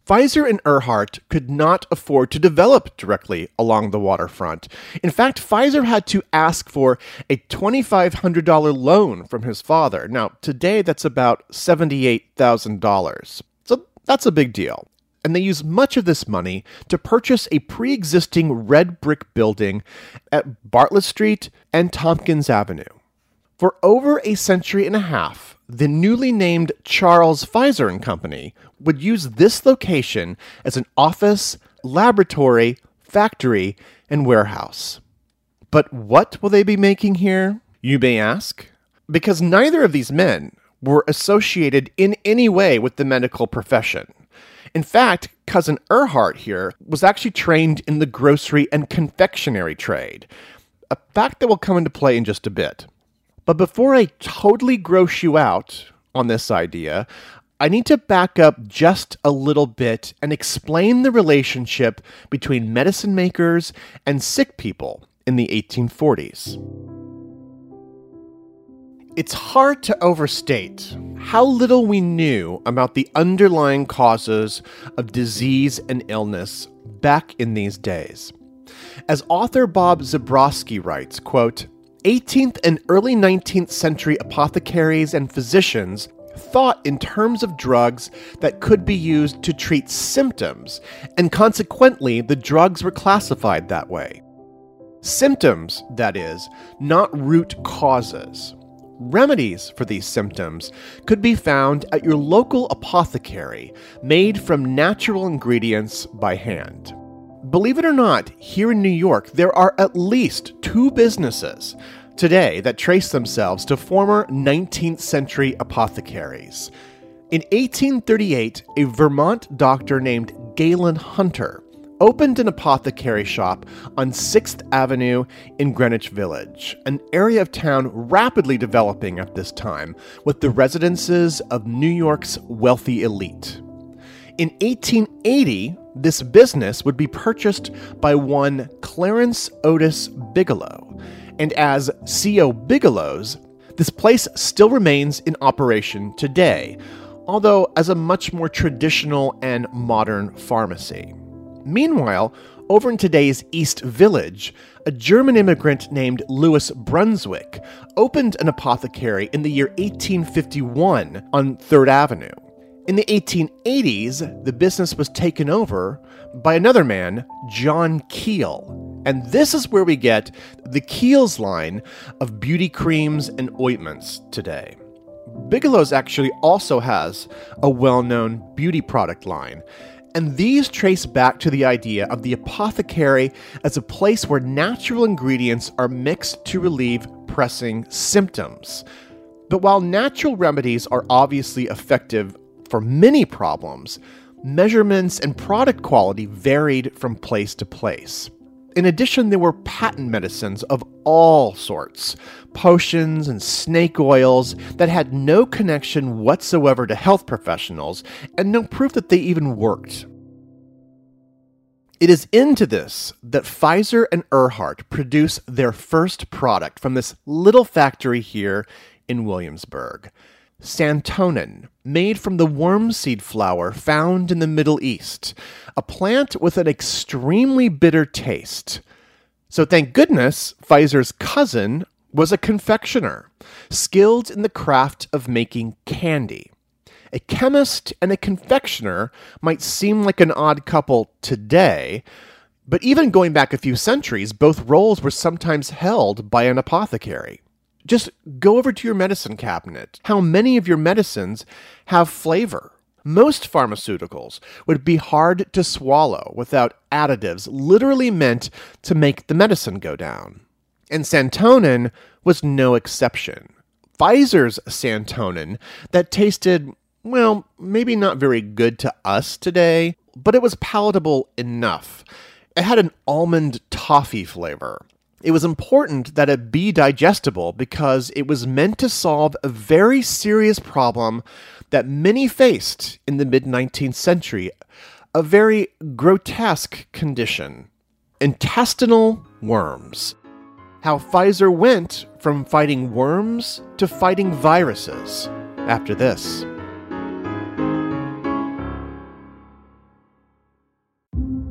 Pfizer 0.06 0.48
and 0.48 0.64
Erhardt 0.64 1.20
could 1.30 1.50
not 1.50 1.88
afford 1.90 2.30
to 2.32 2.40
develop 2.40 2.96
directly 2.96 3.50
along 3.58 3.90
the 3.90 4.00
waterfront. 4.00 4.68
In 5.02 5.10
fact, 5.10 5.42
Pfizer 5.42 5.86
had 5.86 6.06
to 6.08 6.22
ask 6.32 6.70
for 6.70 7.00
a 7.28 7.38
$2,500 7.38 8.78
loan 8.78 9.26
from 9.26 9.42
his 9.42 9.62
father. 9.62 10.08
Now, 10.08 10.34
today 10.42 10.84
that's 10.84 11.06
about 11.06 11.44
$78,000. 11.52 13.42
So 13.64 13.86
that's 14.06 14.28
a 14.28 14.32
big 14.32 14.54
deal. 14.54 14.88
And 15.24 15.36
they 15.36 15.40
used 15.40 15.66
much 15.66 15.98
of 15.98 16.06
this 16.06 16.28
money 16.28 16.64
to 16.88 17.00
purchase 17.00 17.48
a 17.52 17.58
pre 17.58 17.92
existing 17.92 18.54
red 18.54 19.02
brick 19.02 19.34
building 19.34 19.82
at 20.32 20.70
Bartlett 20.70 21.04
Street 21.04 21.50
and 21.74 21.92
Tompkins 21.92 22.48
Avenue. 22.48 22.84
For 23.58 23.76
over 23.82 24.22
a 24.24 24.36
century 24.36 24.86
and 24.86 24.96
a 24.96 25.00
half, 25.00 25.55
the 25.68 25.88
newly 25.88 26.32
named 26.32 26.72
Charles 26.84 27.44
Pfizer 27.46 27.90
and 27.90 28.02
Company 28.02 28.54
would 28.80 29.02
use 29.02 29.32
this 29.32 29.66
location 29.66 30.38
as 30.64 30.78
an 30.78 30.86
office, 30.96 31.58
laboratory, 31.84 32.78
factory, 33.02 33.76
and 34.10 34.26
warehouse. 34.26 35.00
But 35.72 35.92
what 35.92 36.42
will 36.42 36.50
they 36.50 36.64
be 36.64 36.78
making 36.78 37.16
here, 37.16 37.62
you 37.82 38.00
may 38.00 38.20
ask? 38.20 38.68
Because 39.10 39.42
neither 39.42 39.84
of 39.84 39.92
these 39.92 40.12
men 40.12 40.56
were 40.82 41.04
associated 41.08 41.92
in 41.98 42.16
any 42.24 42.48
way 42.48 42.80
with 42.80 42.96
the 42.98 43.06
medical 43.06 43.48
profession. 43.48 44.14
In 44.74 44.84
fact, 44.84 45.30
cousin 45.48 45.80
Erhardt 45.90 46.38
here 46.38 46.74
was 46.86 47.04
actually 47.04 47.32
trained 47.32 47.82
in 47.88 48.00
the 48.00 48.06
grocery 48.06 48.68
and 48.72 48.90
confectionery 48.90 49.76
trade, 49.76 50.28
a 50.92 50.98
fact 51.14 51.40
that 51.40 51.48
will 51.48 51.58
come 51.58 51.78
into 51.78 51.90
play 51.90 52.18
in 52.18 52.26
just 52.26 52.46
a 52.46 52.52
bit. 52.52 52.86
But 53.46 53.58
before 53.58 53.94
I 53.94 54.06
totally 54.20 54.78
gross 54.78 55.22
you 55.22 55.38
out 55.38 55.92
on 56.16 56.28
this 56.28 56.50
idea, 56.50 57.06
I 57.60 57.70
need 57.70 57.86
to 57.86 57.98
back 57.98 58.40
up 58.40 58.68
just 58.68 59.18
a 59.24 59.32
little 59.32 59.68
bit 59.68 60.14
and 60.22 60.34
explain 60.34 61.04
the 61.04 61.12
relationship 61.12 62.02
between 62.30 62.74
medicine 62.74 63.16
makers 63.16 63.72
and 64.06 64.22
sick 64.22 64.58
people 64.58 65.08
in 65.28 65.36
the 65.36 65.48
1840s. 65.48 66.62
It's 69.16 69.34
hard 69.34 69.82
to 69.84 70.04
overstate 70.04 70.98
how 71.18 71.46
little 71.46 71.86
we 71.86 72.02
knew 72.02 72.62
about 72.66 72.96
the 72.96 73.08
underlying 73.16 73.86
causes 73.86 74.62
of 74.98 75.14
disease 75.14 75.80
and 75.88 76.04
illness 76.10 76.68
back 77.00 77.34
in 77.40 77.54
these 77.54 77.78
days. 77.78 78.34
As 79.08 79.24
author 79.30 79.68
Bob 79.68 80.02
Zabrowski 80.02 80.84
writes, 80.84 81.20
quote, 81.20 81.68
18th 82.06 82.60
and 82.64 82.80
early 82.88 83.16
19th 83.16 83.72
century 83.72 84.16
apothecaries 84.20 85.16
and 85.16 85.32
physicians 85.32 86.08
thought 86.38 86.80
in 86.86 87.00
terms 87.00 87.42
of 87.42 87.58
drugs 87.58 88.12
that 88.42 88.62
could 88.62 88.86
be 88.86 88.94
used 88.94 89.42
to 89.42 89.54
treat 89.54 89.90
symptoms, 89.90 90.82
and 91.18 91.32
consequently, 91.32 92.22
the 92.22 92.36
drugs 92.36 92.84
were 92.84 92.92
classified 92.92 93.68
that 93.70 93.90
way. 93.90 94.22
Symptoms, 95.02 95.84
that 95.96 96.16
is, 96.16 96.48
not 96.80 97.10
root 97.20 97.56
causes. 97.64 98.54
Remedies 99.00 99.72
for 99.76 99.84
these 99.84 100.06
symptoms 100.06 100.72
could 101.08 101.24
be 101.24 101.34
found 101.34 101.86
at 101.92 102.04
your 102.04 102.16
local 102.16 102.70
apothecary, 102.70 103.74
made 104.04 104.40
from 104.40 104.76
natural 104.76 105.26
ingredients 105.26 106.06
by 106.06 106.36
hand. 106.36 106.94
Believe 107.56 107.78
it 107.78 107.86
or 107.86 107.94
not, 107.94 108.32
here 108.38 108.74
in 108.74 108.82
New 108.82 108.90
York, 108.90 109.32
there 109.32 109.58
are 109.58 109.74
at 109.78 109.96
least 109.96 110.52
two 110.62 110.92
businesses 110.92 111.78
today 112.18 112.60
that 112.60 112.78
trace 112.78 113.14
themselves 113.14 113.64
to 113.64 113.78
former 113.78 114.26
19th 114.26 115.00
century 115.00 115.56
apothecaries. 115.62 116.70
In 117.32 117.44
1838, 117.54 118.62
a 118.76 118.84
Vermont 118.84 119.58
doctor 119.58 120.02
named 120.02 120.34
Galen 120.58 120.98
Hunter 120.98 121.64
opened 122.02 122.40
an 122.40 122.50
apothecary 122.50 123.24
shop 123.24 123.66
on 123.96 124.12
6th 124.12 124.68
Avenue 124.74 125.24
in 125.58 125.72
Greenwich 125.72 126.10
Village, 126.10 126.76
an 126.86 127.00
area 127.14 127.42
of 127.42 127.54
town 127.54 127.88
rapidly 127.88 128.58
developing 128.58 129.18
at 129.18 129.34
this 129.34 129.54
time 129.54 129.96
with 130.26 130.42
the 130.42 130.50
residences 130.50 131.40
of 131.52 131.66
New 131.66 131.88
York's 131.88 132.38
wealthy 132.50 133.04
elite. 133.04 133.62
In 134.38 134.50
1880, 134.60 135.78
this 135.96 136.22
business 136.22 136.84
would 136.84 136.98
be 136.98 137.08
purchased 137.08 137.72
by 138.02 138.14
one 138.16 138.70
Clarence 138.82 139.50
Otis 139.64 140.08
Bigelow, 140.08 141.00
and 141.40 141.54
as 141.54 141.90
C.O. 142.06 142.54
Bigelow's, 142.54 143.38
this 143.78 143.90
place 143.90 144.28
still 144.36 144.70
remains 144.70 145.22
in 145.22 145.36
operation 145.42 146.16
today, 146.16 146.78
although 147.28 147.72
as 147.76 147.90
a 147.90 147.96
much 147.96 148.34
more 148.34 148.50
traditional 148.50 149.38
and 149.42 149.68
modern 149.74 150.36
pharmacy. 150.36 151.14
Meanwhile, 151.66 152.34
over 152.70 152.90
in 152.90 152.98
today's 152.98 153.44
East 153.52 153.82
Village, 153.82 154.54
a 154.86 154.92
German 154.92 155.36
immigrant 155.36 155.92
named 155.92 156.24
Louis 156.30 156.72
Brunswick 156.72 157.64
opened 157.98 158.38
an 158.40 158.48
apothecary 158.48 159.30
in 159.34 159.42
the 159.42 159.52
year 159.52 159.68
1851 159.78 161.28
on 161.34 161.58
3rd 161.58 161.88
Avenue. 161.88 162.45
In 162.88 162.96
the 162.96 163.06
1880s, 163.06 164.46
the 164.46 164.54
business 164.54 164.94
was 164.94 165.10
taken 165.10 165.50
over 165.50 166.00
by 166.36 166.54
another 166.54 166.84
man, 166.84 167.26
John 167.50 168.02
Kiehl. 168.02 169.02
And 169.08 169.26
this 169.32 169.56
is 169.56 169.70
where 169.70 169.84
we 169.84 169.96
get 169.96 170.30
the 170.66 170.82
Kiehl's 170.82 171.40
line 171.40 171.82
of 172.22 172.40
beauty 172.40 172.70
creams 172.70 173.30
and 173.30 173.50
ointments 173.60 174.22
today. 174.30 174.76
Bigelow's 175.50 175.94
actually 175.94 176.30
also 176.44 176.80
has 176.80 177.28
a 177.64 177.70
well 177.72 178.04
known 178.04 178.44
beauty 178.54 178.82
product 178.82 179.26
line. 179.26 179.64
And 180.14 180.38
these 180.38 180.70
trace 180.70 181.08
back 181.08 181.40
to 181.40 181.50
the 181.50 181.66
idea 181.66 182.06
of 182.12 182.22
the 182.22 182.34
apothecary 182.34 183.32
as 183.64 183.78
a 183.78 183.82
place 183.82 184.30
where 184.30 184.40
natural 184.40 185.06
ingredients 185.06 185.72
are 185.80 185.88
mixed 185.88 186.46
to 186.46 186.60
relieve 186.60 187.08
pressing 187.26 187.84
symptoms. 187.90 188.86
But 189.50 189.64
while 189.64 189.82
natural 189.82 190.38
remedies 190.38 190.86
are 190.88 191.06
obviously 191.10 191.66
effective 191.66 192.38
for 192.70 192.82
many 192.82 193.26
problems, 193.26 194.00
measurements 194.44 195.20
and 195.20 195.38
product 195.38 195.82
quality 195.82 196.26
varied 196.26 196.98
from 196.98 197.16
place 197.16 197.56
to 197.56 197.66
place. 197.66 198.30
In 198.76 198.86
addition, 198.86 199.30
there 199.30 199.40
were 199.40 199.54
patent 199.54 200.10
medicines 200.10 200.64
of 200.64 200.84
all 201.06 201.56
sorts 201.56 202.16
potions 202.54 203.28
and 203.28 203.42
snake 203.42 204.00
oils 204.00 204.56
that 204.76 204.90
had 204.90 205.14
no 205.14 205.46
connection 205.46 206.20
whatsoever 206.20 206.88
to 206.88 206.96
health 206.96 207.26
professionals 207.26 208.04
and 208.38 208.52
no 208.52 208.64
proof 208.64 208.94
that 208.94 209.10
they 209.10 209.18
even 209.18 209.56
worked. 209.58 210.06
It 212.00 212.10
is 212.10 212.28
into 212.32 212.66
this 212.66 213.14
that 213.24 213.44
Pfizer 213.44 214.06
and 214.12 214.30
Erhardt 214.30 214.90
produce 214.90 215.40
their 215.48 215.72
first 215.72 216.30
product 216.30 216.80
from 216.80 216.94
this 216.94 217.16
little 217.26 217.64
factory 217.64 218.22
here 218.22 218.66
in 219.08 219.26
Williamsburg 219.26 220.12
santonin, 220.62 221.68
made 221.84 222.20
from 222.20 222.38
the 222.38 222.48
wormseed 222.48 223.22
flower 223.22 223.72
found 223.72 224.32
in 224.32 224.40
the 224.40 224.48
Middle 224.48 224.82
East, 224.82 225.34
a 225.78 225.82
plant 225.82 226.40
with 226.42 226.58
an 226.58 226.68
extremely 226.68 227.70
bitter 227.70 228.06
taste. 228.06 228.82
So 229.50 229.66
thank 229.66 229.94
goodness 229.94 230.54
Pfizer's 230.64 231.12
cousin 231.12 231.86
was 232.12 232.32
a 232.32 232.38
confectioner, 232.38 233.30
skilled 233.70 234.32
in 234.32 234.42
the 234.42 234.50
craft 234.50 235.08
of 235.12 235.28
making 235.28 235.76
candy. 235.86 236.52
A 237.14 237.20
chemist 237.20 237.94
and 238.02 238.12
a 238.12 238.18
confectioner 238.18 239.12
might 239.42 239.62
seem 239.62 240.04
like 240.04 240.20
an 240.20 240.32
odd 240.32 240.66
couple 240.66 241.12
today, 241.22 242.04
but 242.68 242.84
even 242.84 243.12
going 243.12 243.32
back 243.32 243.54
a 243.54 243.58
few 243.58 243.76
centuries, 243.76 244.34
both 244.34 244.68
roles 244.68 245.02
were 245.02 245.12
sometimes 245.12 245.70
held 245.70 246.30
by 246.30 246.44
an 246.44 246.58
apothecary. 246.58 247.42
Just 247.86 248.10
go 248.40 248.58
over 248.58 248.72
to 248.72 248.88
your 248.88 248.96
medicine 248.96 249.38
cabinet. 249.38 250.00
How 250.06 250.20
many 250.20 250.58
of 250.58 250.68
your 250.68 250.78
medicines 250.78 251.46
have 251.86 252.10
flavor? 252.10 252.72
Most 253.04 253.52
pharmaceuticals 253.52 254.40
would 254.66 254.84
be 254.84 254.96
hard 254.96 255.54
to 255.54 255.64
swallow 255.64 256.34
without 256.36 256.76
additives 256.92 257.48
literally 257.52 258.10
meant 258.10 258.50
to 258.82 258.96
make 258.96 259.28
the 259.28 259.36
medicine 259.36 259.78
go 259.78 259.96
down. 259.96 260.42
And 260.90 261.04
Santonin 261.04 261.92
was 262.24 262.44
no 262.44 262.74
exception. 262.74 263.54
Pfizer's 264.00 264.60
Santonin 264.68 265.60
that 265.92 266.10
tasted, 266.10 266.72
well, 267.04 267.48
maybe 267.60 267.96
not 267.96 268.18
very 268.18 268.42
good 268.42 268.80
to 268.80 268.94
us 269.06 269.38
today, 269.38 269.96
but 270.16 270.34
it 270.34 270.42
was 270.42 270.56
palatable 270.56 271.30
enough. 271.38 272.04
It 272.58 272.64
had 272.64 272.80
an 272.80 272.92
almond 273.08 273.62
toffee 273.70 274.26
flavor. 274.26 274.86
It 275.26 275.32
was 275.32 275.44
important 275.44 276.14
that 276.14 276.30
it 276.30 276.52
be 276.52 276.72
digestible 276.72 277.52
because 277.52 278.12
it 278.16 278.28
was 278.28 278.46
meant 278.46 278.78
to 278.78 278.88
solve 278.88 279.36
a 279.44 279.50
very 279.50 280.04
serious 280.04 280.60
problem 280.60 281.24
that 281.72 281.88
many 281.88 282.28
faced 282.28 283.00
in 283.08 283.18
the 283.18 283.26
mid 283.26 283.46
19th 283.46 283.96
century 283.96 284.52
a 285.16 285.24
very 285.24 285.70
grotesque 285.96 286.86
condition 286.92 287.70
intestinal 288.22 289.26
worms. 289.42 290.14
How 290.82 291.00
Pfizer 291.00 291.52
went 291.52 292.06
from 292.20 292.46
fighting 292.46 292.94
worms 292.94 293.64
to 293.78 293.88
fighting 293.88 294.32
viruses 294.32 295.28
after 295.58 295.96
this. 295.96 296.46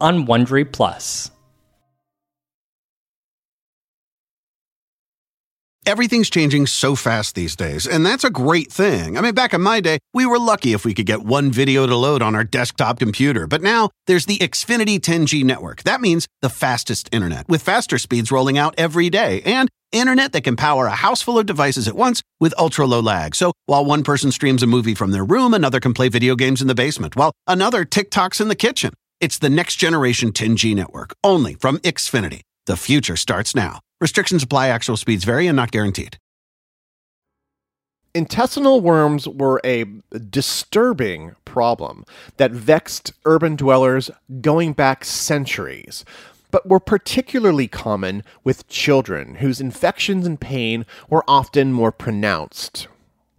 on 0.00 0.26
Wondery 0.26 0.70
Plus. 0.70 1.30
Everything's 5.86 6.28
changing 6.28 6.66
so 6.66 6.96
fast 6.96 7.36
these 7.36 7.54
days, 7.54 7.86
and 7.86 8.04
that's 8.04 8.24
a 8.24 8.30
great 8.30 8.72
thing. 8.72 9.16
I 9.16 9.20
mean, 9.20 9.34
back 9.34 9.54
in 9.54 9.62
my 9.62 9.78
day, 9.80 10.00
we 10.12 10.26
were 10.26 10.38
lucky 10.38 10.72
if 10.72 10.84
we 10.84 10.94
could 10.94 11.06
get 11.06 11.22
one 11.22 11.52
video 11.52 11.86
to 11.86 11.94
load 11.94 12.22
on 12.22 12.34
our 12.34 12.42
desktop 12.42 12.98
computer. 12.98 13.46
But 13.46 13.62
now 13.62 13.90
there's 14.08 14.26
the 14.26 14.38
Xfinity 14.38 14.98
10G 14.98 15.44
network. 15.44 15.84
That 15.84 16.00
means 16.00 16.26
the 16.42 16.48
fastest 16.48 17.08
internet, 17.12 17.48
with 17.48 17.62
faster 17.62 17.98
speeds 17.98 18.32
rolling 18.32 18.58
out 18.58 18.74
every 18.76 19.08
day, 19.10 19.42
and 19.42 19.68
internet 19.92 20.32
that 20.32 20.42
can 20.42 20.56
power 20.56 20.86
a 20.86 20.90
house 20.90 21.22
full 21.22 21.38
of 21.38 21.46
devices 21.46 21.86
at 21.86 21.94
once 21.94 22.20
with 22.40 22.52
ultra 22.58 22.84
low 22.84 22.98
lag. 22.98 23.36
So 23.36 23.52
while 23.66 23.84
one 23.84 24.02
person 24.02 24.32
streams 24.32 24.64
a 24.64 24.66
movie 24.66 24.96
from 24.96 25.12
their 25.12 25.24
room, 25.24 25.54
another 25.54 25.78
can 25.78 25.94
play 25.94 26.08
video 26.08 26.34
games 26.34 26.60
in 26.60 26.66
the 26.66 26.74
basement, 26.74 27.14
while 27.14 27.30
another 27.46 27.84
TikToks 27.84 28.40
in 28.40 28.48
the 28.48 28.56
kitchen. 28.56 28.92
It's 29.18 29.38
the 29.38 29.48
next 29.48 29.76
generation 29.76 30.30
10G 30.30 30.74
network, 30.74 31.16
only 31.24 31.54
from 31.54 31.78
Xfinity. 31.78 32.42
The 32.66 32.76
future 32.76 33.16
starts 33.16 33.54
now. 33.54 33.80
Restrictions 33.98 34.42
apply, 34.42 34.68
actual 34.68 34.98
speeds 34.98 35.24
vary 35.24 35.46
and 35.46 35.56
not 35.56 35.70
guaranteed. 35.70 36.18
Intestinal 38.14 38.80
worms 38.82 39.26
were 39.26 39.60
a 39.64 39.84
disturbing 40.30 41.34
problem 41.46 42.04
that 42.36 42.50
vexed 42.50 43.12
urban 43.24 43.56
dwellers 43.56 44.10
going 44.42 44.74
back 44.74 45.04
centuries, 45.04 46.04
but 46.50 46.68
were 46.68 46.80
particularly 46.80 47.68
common 47.68 48.22
with 48.44 48.68
children 48.68 49.36
whose 49.36 49.60
infections 49.62 50.26
and 50.26 50.40
pain 50.40 50.84
were 51.08 51.24
often 51.26 51.72
more 51.72 51.92
pronounced. 51.92 52.88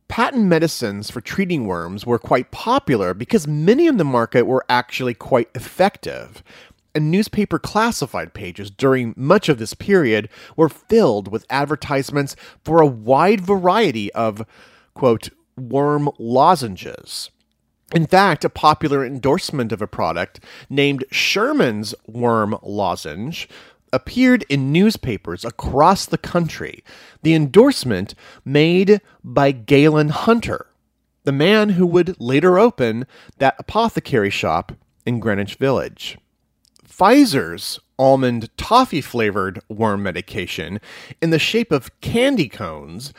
Patent 0.08 0.46
medicines 0.46 1.12
for 1.12 1.22
treating 1.22 1.68
worms 1.68 2.06
were 2.06 2.20
quite 2.20 2.52
popular 2.52 3.14
because 3.14 3.48
many 3.48 3.88
in 3.88 3.98
the 3.98 4.04
market 4.04 4.44
were 4.44 4.66
actually 4.70 5.14
quite 5.14 5.50
effective 5.54 6.44
and 6.98 7.12
newspaper 7.12 7.60
classified 7.60 8.34
pages 8.34 8.72
during 8.72 9.14
much 9.16 9.50
of 9.50 9.60
this 9.60 9.76
period 9.76 10.28
were 10.56 10.68
filled 10.68 11.32
with 11.32 11.46
advertisements 11.50 12.36
for 12.66 12.82
a 12.82 12.88
wide 12.88 13.40
variety 13.40 14.12
of, 14.14 14.44
quote, 14.96 15.30
worm 15.56 16.10
lozenges. 16.18 17.30
In 17.94 18.08
fact, 18.08 18.44
a 18.44 18.50
popular 18.50 19.06
endorsement 19.06 19.72
of 19.72 19.82
a 19.82 19.88
product 19.88 20.40
named 20.72 21.06
Sherman's 21.12 21.94
Worm 22.08 22.58
Lozenge 22.64 23.48
appeared 23.92 24.46
in 24.50 24.72
newspapers 24.72 25.46
across 25.46 26.06
the 26.06 26.18
country. 26.18 26.84
The 27.24 27.34
endorsement 27.34 28.14
made 28.46 29.02
by 29.24 29.52
Galen 29.52 30.10
Hunter, 30.10 30.68
the 31.24 31.32
man 31.32 31.70
who 31.70 31.86
would 31.86 32.20
later 32.20 32.58
open 32.58 33.06
that 33.38 33.56
apothecary 33.60 34.30
shop 34.30 34.72
in 35.06 35.20
Greenwich 35.20 35.56
Village. 35.56 36.18
Pfizer's 36.88 37.80
almond 38.00 38.50
toffee 38.58 39.02
flavored 39.02 39.60
worm 39.70 40.04
medication 40.04 40.80
in 41.22 41.30
the 41.30 41.40
shape 41.40 41.72
of 41.72 42.00
candy 42.02 42.50
cones 42.50 43.14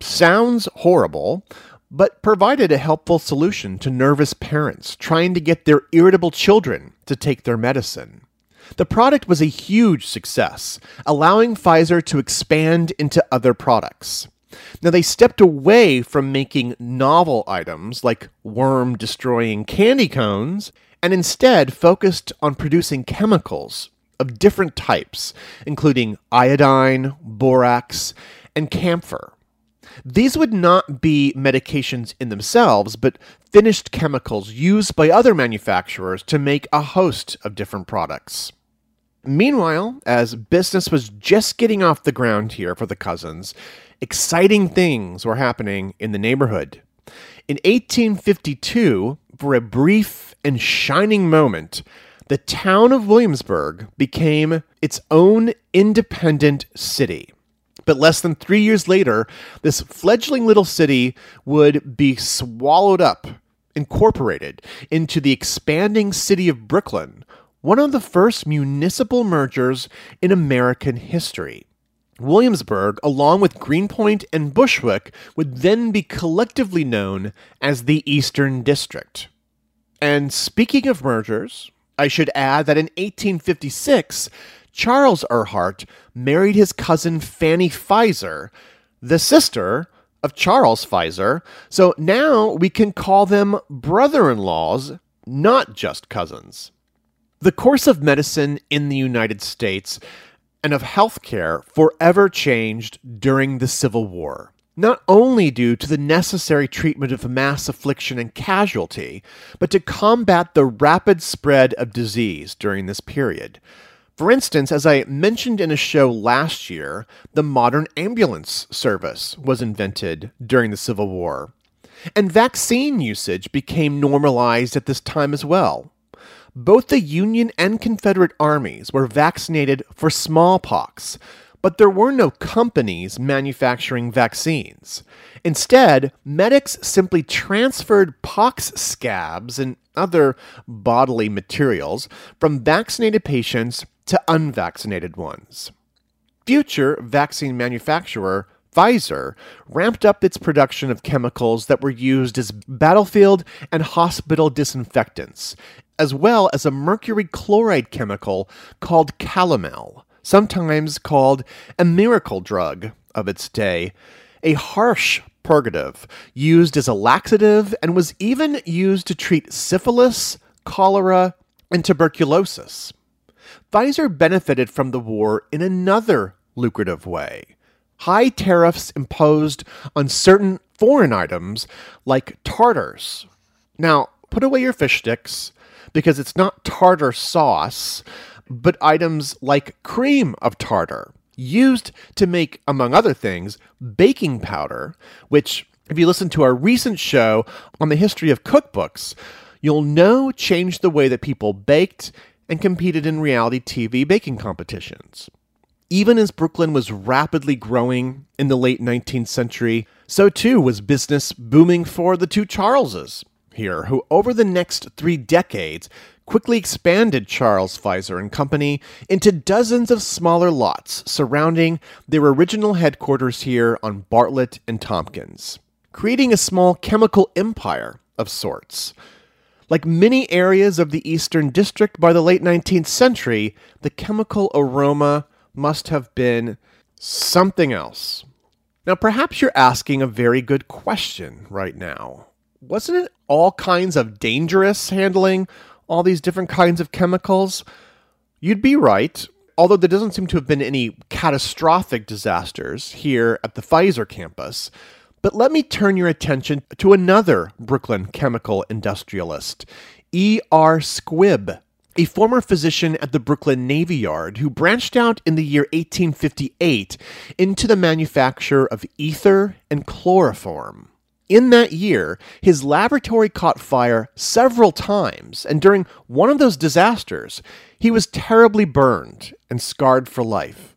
sounds 0.00 0.68
horrible, 0.76 1.46
but 1.90 2.20
provided 2.22 2.72
a 2.72 2.78
helpful 2.78 3.18
solution 3.18 3.78
to 3.78 3.90
nervous 3.90 4.34
parents 4.34 4.96
trying 4.96 5.34
to 5.34 5.40
get 5.40 5.64
their 5.64 5.82
irritable 5.92 6.30
children 6.30 6.92
to 7.06 7.16
take 7.16 7.44
their 7.44 7.56
medicine. 7.56 8.25
The 8.76 8.86
product 8.86 9.28
was 9.28 9.40
a 9.40 9.46
huge 9.46 10.06
success, 10.06 10.80
allowing 11.06 11.54
Pfizer 11.54 12.04
to 12.06 12.18
expand 12.18 12.92
into 12.98 13.24
other 13.30 13.54
products. 13.54 14.28
Now, 14.82 14.90
they 14.90 15.02
stepped 15.02 15.40
away 15.40 16.02
from 16.02 16.32
making 16.32 16.76
novel 16.78 17.44
items 17.46 18.02
like 18.04 18.28
worm 18.42 18.96
destroying 18.96 19.64
candy 19.64 20.08
cones 20.08 20.72
and 21.02 21.12
instead 21.12 21.72
focused 21.72 22.32
on 22.40 22.54
producing 22.54 23.04
chemicals 23.04 23.90
of 24.18 24.38
different 24.38 24.76
types, 24.76 25.34
including 25.66 26.16
iodine, 26.32 27.14
borax, 27.20 28.14
and 28.54 28.70
camphor. 28.70 29.32
These 30.04 30.36
would 30.36 30.52
not 30.52 31.00
be 31.00 31.32
medications 31.36 32.14
in 32.20 32.28
themselves, 32.28 32.96
but 32.96 33.18
finished 33.50 33.92
chemicals 33.92 34.50
used 34.50 34.96
by 34.96 35.10
other 35.10 35.34
manufacturers 35.34 36.22
to 36.24 36.38
make 36.38 36.66
a 36.72 36.82
host 36.82 37.36
of 37.44 37.54
different 37.54 37.86
products. 37.86 38.52
Meanwhile, 39.26 40.00
as 40.06 40.36
business 40.36 40.90
was 40.90 41.08
just 41.08 41.58
getting 41.58 41.82
off 41.82 42.04
the 42.04 42.12
ground 42.12 42.52
here 42.52 42.76
for 42.76 42.86
the 42.86 42.94
cousins, 42.94 43.54
exciting 44.00 44.68
things 44.68 45.26
were 45.26 45.34
happening 45.34 45.94
in 45.98 46.12
the 46.12 46.18
neighborhood. 46.18 46.80
In 47.48 47.56
1852, 47.64 49.18
for 49.36 49.54
a 49.54 49.60
brief 49.60 50.34
and 50.44 50.60
shining 50.60 51.28
moment, 51.28 51.82
the 52.28 52.38
town 52.38 52.92
of 52.92 53.08
Williamsburg 53.08 53.88
became 53.98 54.62
its 54.80 55.00
own 55.10 55.52
independent 55.72 56.66
city. 56.76 57.32
But 57.84 57.98
less 57.98 58.20
than 58.20 58.34
three 58.34 58.60
years 58.60 58.88
later, 58.88 59.26
this 59.62 59.80
fledgling 59.80 60.46
little 60.46 60.64
city 60.64 61.16
would 61.44 61.96
be 61.96 62.16
swallowed 62.16 63.00
up, 63.00 63.26
incorporated 63.74 64.62
into 64.90 65.20
the 65.20 65.32
expanding 65.32 66.12
city 66.12 66.48
of 66.48 66.66
Brooklyn, 66.66 67.24
one 67.66 67.80
of 67.80 67.90
the 67.90 67.98
first 67.98 68.46
municipal 68.46 69.24
mergers 69.24 69.88
in 70.22 70.30
American 70.30 70.94
history. 70.94 71.66
Williamsburg, 72.20 72.96
along 73.02 73.40
with 73.40 73.58
Greenpoint 73.58 74.24
and 74.32 74.54
Bushwick, 74.54 75.12
would 75.34 75.56
then 75.56 75.90
be 75.90 76.04
collectively 76.04 76.84
known 76.84 77.32
as 77.60 77.86
the 77.86 78.08
Eastern 78.08 78.62
District. 78.62 79.26
And 80.00 80.32
speaking 80.32 80.86
of 80.86 81.02
mergers, 81.02 81.72
I 81.98 82.06
should 82.06 82.30
add 82.36 82.66
that 82.66 82.78
in 82.78 82.84
1856, 82.98 84.30
Charles 84.70 85.24
Erhardt 85.28 85.86
married 86.14 86.54
his 86.54 86.72
cousin 86.72 87.18
Fanny 87.18 87.68
Pfizer, 87.68 88.50
the 89.02 89.18
sister 89.18 89.88
of 90.22 90.36
Charles 90.36 90.86
Pfizer. 90.86 91.40
So 91.68 91.94
now 91.98 92.52
we 92.52 92.70
can 92.70 92.92
call 92.92 93.26
them 93.26 93.58
brother 93.68 94.30
in 94.30 94.38
laws, 94.38 94.92
not 95.26 95.74
just 95.74 96.08
cousins. 96.08 96.70
The 97.40 97.52
course 97.52 97.86
of 97.86 98.02
medicine 98.02 98.58
in 98.70 98.88
the 98.88 98.96
United 98.96 99.42
States 99.42 100.00
and 100.64 100.72
of 100.72 100.82
healthcare 100.82 101.64
forever 101.64 102.28
changed 102.28 102.98
during 103.20 103.58
the 103.58 103.68
Civil 103.68 104.06
War 104.06 104.52
not 104.76 105.02
only 105.08 105.50
due 105.50 105.74
to 105.74 105.88
the 105.88 105.96
necessary 105.96 106.68
treatment 106.68 107.10
of 107.10 107.28
mass 107.28 107.68
affliction 107.68 108.18
and 108.18 108.34
casualty, 108.34 109.22
but 109.58 109.70
to 109.70 109.80
combat 109.80 110.54
the 110.54 110.66
rapid 110.66 111.22
spread 111.22 111.72
of 111.74 111.92
disease 111.92 112.54
during 112.54 112.84
this 112.84 113.00
period. 113.00 113.58
For 114.16 114.30
instance, 114.30 114.70
as 114.70 114.86
I 114.86 115.04
mentioned 115.04 115.60
in 115.60 115.70
a 115.70 115.76
show 115.76 116.10
last 116.10 116.68
year, 116.70 117.06
the 117.32 117.42
modern 117.42 117.86
ambulance 117.96 118.66
service 118.70 119.36
was 119.38 119.62
invented 119.62 120.30
during 120.44 120.70
the 120.70 120.76
Civil 120.76 121.08
War. 121.08 121.52
And 122.14 122.30
vaccine 122.30 123.00
usage 123.00 123.50
became 123.52 124.00
normalized 124.00 124.76
at 124.76 124.86
this 124.86 125.00
time 125.00 125.32
as 125.32 125.44
well. 125.44 125.90
Both 126.58 126.86
the 126.86 127.00
Union 127.00 127.52
and 127.58 127.82
Confederate 127.82 128.32
armies 128.40 128.90
were 128.90 129.06
vaccinated 129.06 129.82
for 129.94 130.08
smallpox, 130.08 131.18
but 131.60 131.76
there 131.76 131.90
were 131.90 132.10
no 132.10 132.30
companies 132.30 133.18
manufacturing 133.18 134.10
vaccines. 134.10 135.02
Instead, 135.44 136.12
medics 136.24 136.78
simply 136.80 137.22
transferred 137.22 138.22
pox 138.22 138.72
scabs 138.74 139.58
and 139.58 139.76
other 139.94 140.34
bodily 140.66 141.28
materials 141.28 142.08
from 142.40 142.64
vaccinated 142.64 143.22
patients 143.22 143.84
to 144.06 144.18
unvaccinated 144.26 145.18
ones. 145.18 145.72
Future 146.46 146.98
vaccine 147.02 147.58
manufacturer 147.58 148.48
Pfizer 148.76 149.34
ramped 149.66 150.04
up 150.04 150.22
its 150.22 150.36
production 150.36 150.90
of 150.90 151.02
chemicals 151.02 151.66
that 151.66 151.80
were 151.80 151.90
used 151.90 152.36
as 152.36 152.50
battlefield 152.50 153.42
and 153.72 153.82
hospital 153.82 154.50
disinfectants, 154.50 155.56
as 155.98 156.12
well 156.12 156.50
as 156.52 156.66
a 156.66 156.70
mercury 156.70 157.24
chloride 157.24 157.90
chemical 157.90 158.50
called 158.80 159.16
calomel 159.18 160.02
sometimes 160.26 160.98
called 160.98 161.44
a 161.78 161.84
miracle 161.84 162.40
drug 162.40 162.90
of 163.14 163.28
its 163.28 163.48
day, 163.48 163.92
a 164.42 164.54
harsh 164.54 165.22
purgative 165.44 166.06
used 166.34 166.76
as 166.76 166.88
a 166.88 166.94
laxative 166.94 167.72
and 167.80 167.94
was 167.94 168.12
even 168.18 168.60
used 168.66 169.06
to 169.06 169.14
treat 169.14 169.52
syphilis, 169.52 170.36
cholera, 170.64 171.34
and 171.70 171.84
tuberculosis. 171.84 172.92
Pfizer 173.72 174.18
benefited 174.18 174.68
from 174.68 174.90
the 174.90 174.98
war 174.98 175.44
in 175.52 175.62
another 175.62 176.34
lucrative 176.56 177.06
way. 177.06 177.55
High 177.98 178.28
tariffs 178.28 178.90
imposed 178.90 179.64
on 179.94 180.08
certain 180.08 180.60
foreign 180.78 181.12
items 181.12 181.66
like 182.04 182.36
tartars. 182.44 183.26
Now, 183.78 184.10
put 184.30 184.44
away 184.44 184.60
your 184.60 184.72
fish 184.72 184.98
sticks 184.98 185.52
because 185.92 186.18
it's 186.18 186.36
not 186.36 186.64
tartar 186.64 187.12
sauce, 187.12 188.04
but 188.48 188.76
items 188.80 189.36
like 189.40 189.82
cream 189.82 190.34
of 190.42 190.58
tartar, 190.58 191.12
used 191.36 191.92
to 192.16 192.26
make, 192.26 192.60
among 192.66 192.94
other 192.94 193.14
things, 193.14 193.58
baking 193.96 194.40
powder, 194.40 194.94
which, 195.28 195.68
if 195.88 195.98
you 195.98 196.06
listen 196.06 196.28
to 196.30 196.42
our 196.42 196.54
recent 196.54 196.98
show 196.98 197.44
on 197.80 197.88
the 197.88 197.96
history 197.96 198.30
of 198.30 198.44
cookbooks, 198.44 199.14
you'll 199.60 199.82
know 199.82 200.30
changed 200.32 200.82
the 200.82 200.90
way 200.90 201.08
that 201.08 201.20
people 201.20 201.52
baked 201.52 202.12
and 202.48 202.60
competed 202.60 203.06
in 203.06 203.20
reality 203.20 203.60
TV 203.60 204.06
baking 204.06 204.36
competitions. 204.36 205.28
Even 205.88 206.18
as 206.18 206.32
Brooklyn 206.32 206.72
was 206.72 206.90
rapidly 206.90 207.54
growing 207.54 208.26
in 208.40 208.48
the 208.48 208.56
late 208.56 208.80
19th 208.80 209.28
century, 209.28 209.86
so 210.08 210.28
too 210.28 210.60
was 210.60 210.80
business 210.80 211.32
booming 211.32 211.84
for 211.84 212.16
the 212.16 212.26
two 212.26 212.44
Charleses 212.44 213.24
here, 213.54 213.84
who 213.84 214.04
over 214.10 214.34
the 214.34 214.44
next 214.44 214.88
three 214.96 215.16
decades 215.16 215.88
quickly 216.26 216.58
expanded 216.58 217.28
Charles 217.28 217.78
Pfizer 217.78 218.18
and 218.18 218.32
Company 218.32 218.80
into 219.08 219.30
dozens 219.30 219.92
of 219.92 220.02
smaller 220.02 220.50
lots 220.50 221.08
surrounding 221.10 221.78
their 222.08 222.22
original 222.22 222.74
headquarters 222.74 223.42
here 223.42 223.78
on 223.80 224.06
Bartlett 224.10 224.58
and 224.66 224.82
Tompkins, 224.82 225.60
creating 225.92 226.32
a 226.32 226.36
small 226.36 226.74
chemical 226.74 227.30
empire 227.36 228.00
of 228.18 228.28
sorts. 228.28 228.92
Like 229.68 229.84
many 229.84 230.28
areas 230.32 230.80
of 230.80 230.90
the 230.90 231.08
Eastern 231.08 231.50
District 231.50 232.00
by 232.00 232.12
the 232.12 232.22
late 232.22 232.42
19th 232.42 232.86
century, 232.86 233.54
the 233.82 233.90
chemical 233.90 234.50
aroma 234.52 235.26
must 235.56 235.88
have 235.88 236.14
been 236.14 236.58
something 236.98 237.72
else. 237.72 238.24
Now, 238.86 238.94
perhaps 238.94 239.40
you're 239.40 239.52
asking 239.56 240.00
a 240.02 240.06
very 240.06 240.40
good 240.40 240.68
question 240.68 241.46
right 241.50 241.76
now. 241.76 242.26
Wasn't 242.60 242.96
it 242.96 243.12
all 243.26 243.52
kinds 243.52 243.96
of 243.96 244.18
dangerous 244.18 244.90
handling 244.90 245.48
all 245.88 246.02
these 246.02 246.20
different 246.20 246.48
kinds 246.48 246.80
of 246.80 246.92
chemicals? 246.92 247.64
You'd 248.40 248.62
be 248.62 248.76
right, 248.76 249.26
although 249.58 249.76
there 249.76 249.88
doesn't 249.88 250.12
seem 250.12 250.26
to 250.28 250.36
have 250.36 250.46
been 250.46 250.62
any 250.62 250.96
catastrophic 251.08 252.06
disasters 252.06 252.92
here 252.92 253.40
at 253.42 253.54
the 253.54 253.62
Pfizer 253.62 254.08
campus. 254.08 254.70
But 255.22 255.34
let 255.34 255.50
me 255.50 255.62
turn 255.62 255.96
your 255.96 256.08
attention 256.08 256.62
to 256.78 256.92
another 256.92 257.50
Brooklyn 257.58 258.06
chemical 258.06 258.64
industrialist, 258.70 259.66
E.R. 260.12 260.78
Squibb, 260.78 261.60
a 261.98 262.04
former 262.04 262.40
physician 262.40 262.96
at 262.96 263.12
the 263.12 263.20
Brooklyn 263.20 263.66
Navy 263.66 263.96
Yard 263.96 264.38
who 264.38 264.50
branched 264.50 264.96
out 264.96 265.20
in 265.26 265.34
the 265.34 265.44
year 265.44 265.66
1858 265.72 266.96
into 267.38 267.66
the 267.66 267.76
manufacture 267.76 268.66
of 268.66 268.84
ether 268.96 269.56
and 269.70 269.86
chloroform. 269.86 270.88
In 271.28 271.50
that 271.50 271.72
year, 271.72 272.18
his 272.40 272.62
laboratory 272.62 273.28
caught 273.28 273.58
fire 273.58 274.08
several 274.14 274.70
times, 274.70 275.44
and 275.44 275.60
during 275.60 275.84
one 276.06 276.30
of 276.30 276.38
those 276.38 276.56
disasters, 276.56 277.42
he 277.78 277.90
was 277.90 278.06
terribly 278.06 278.64
burned 278.64 279.34
and 279.50 279.60
scarred 279.60 280.08
for 280.08 280.22
life. 280.22 280.76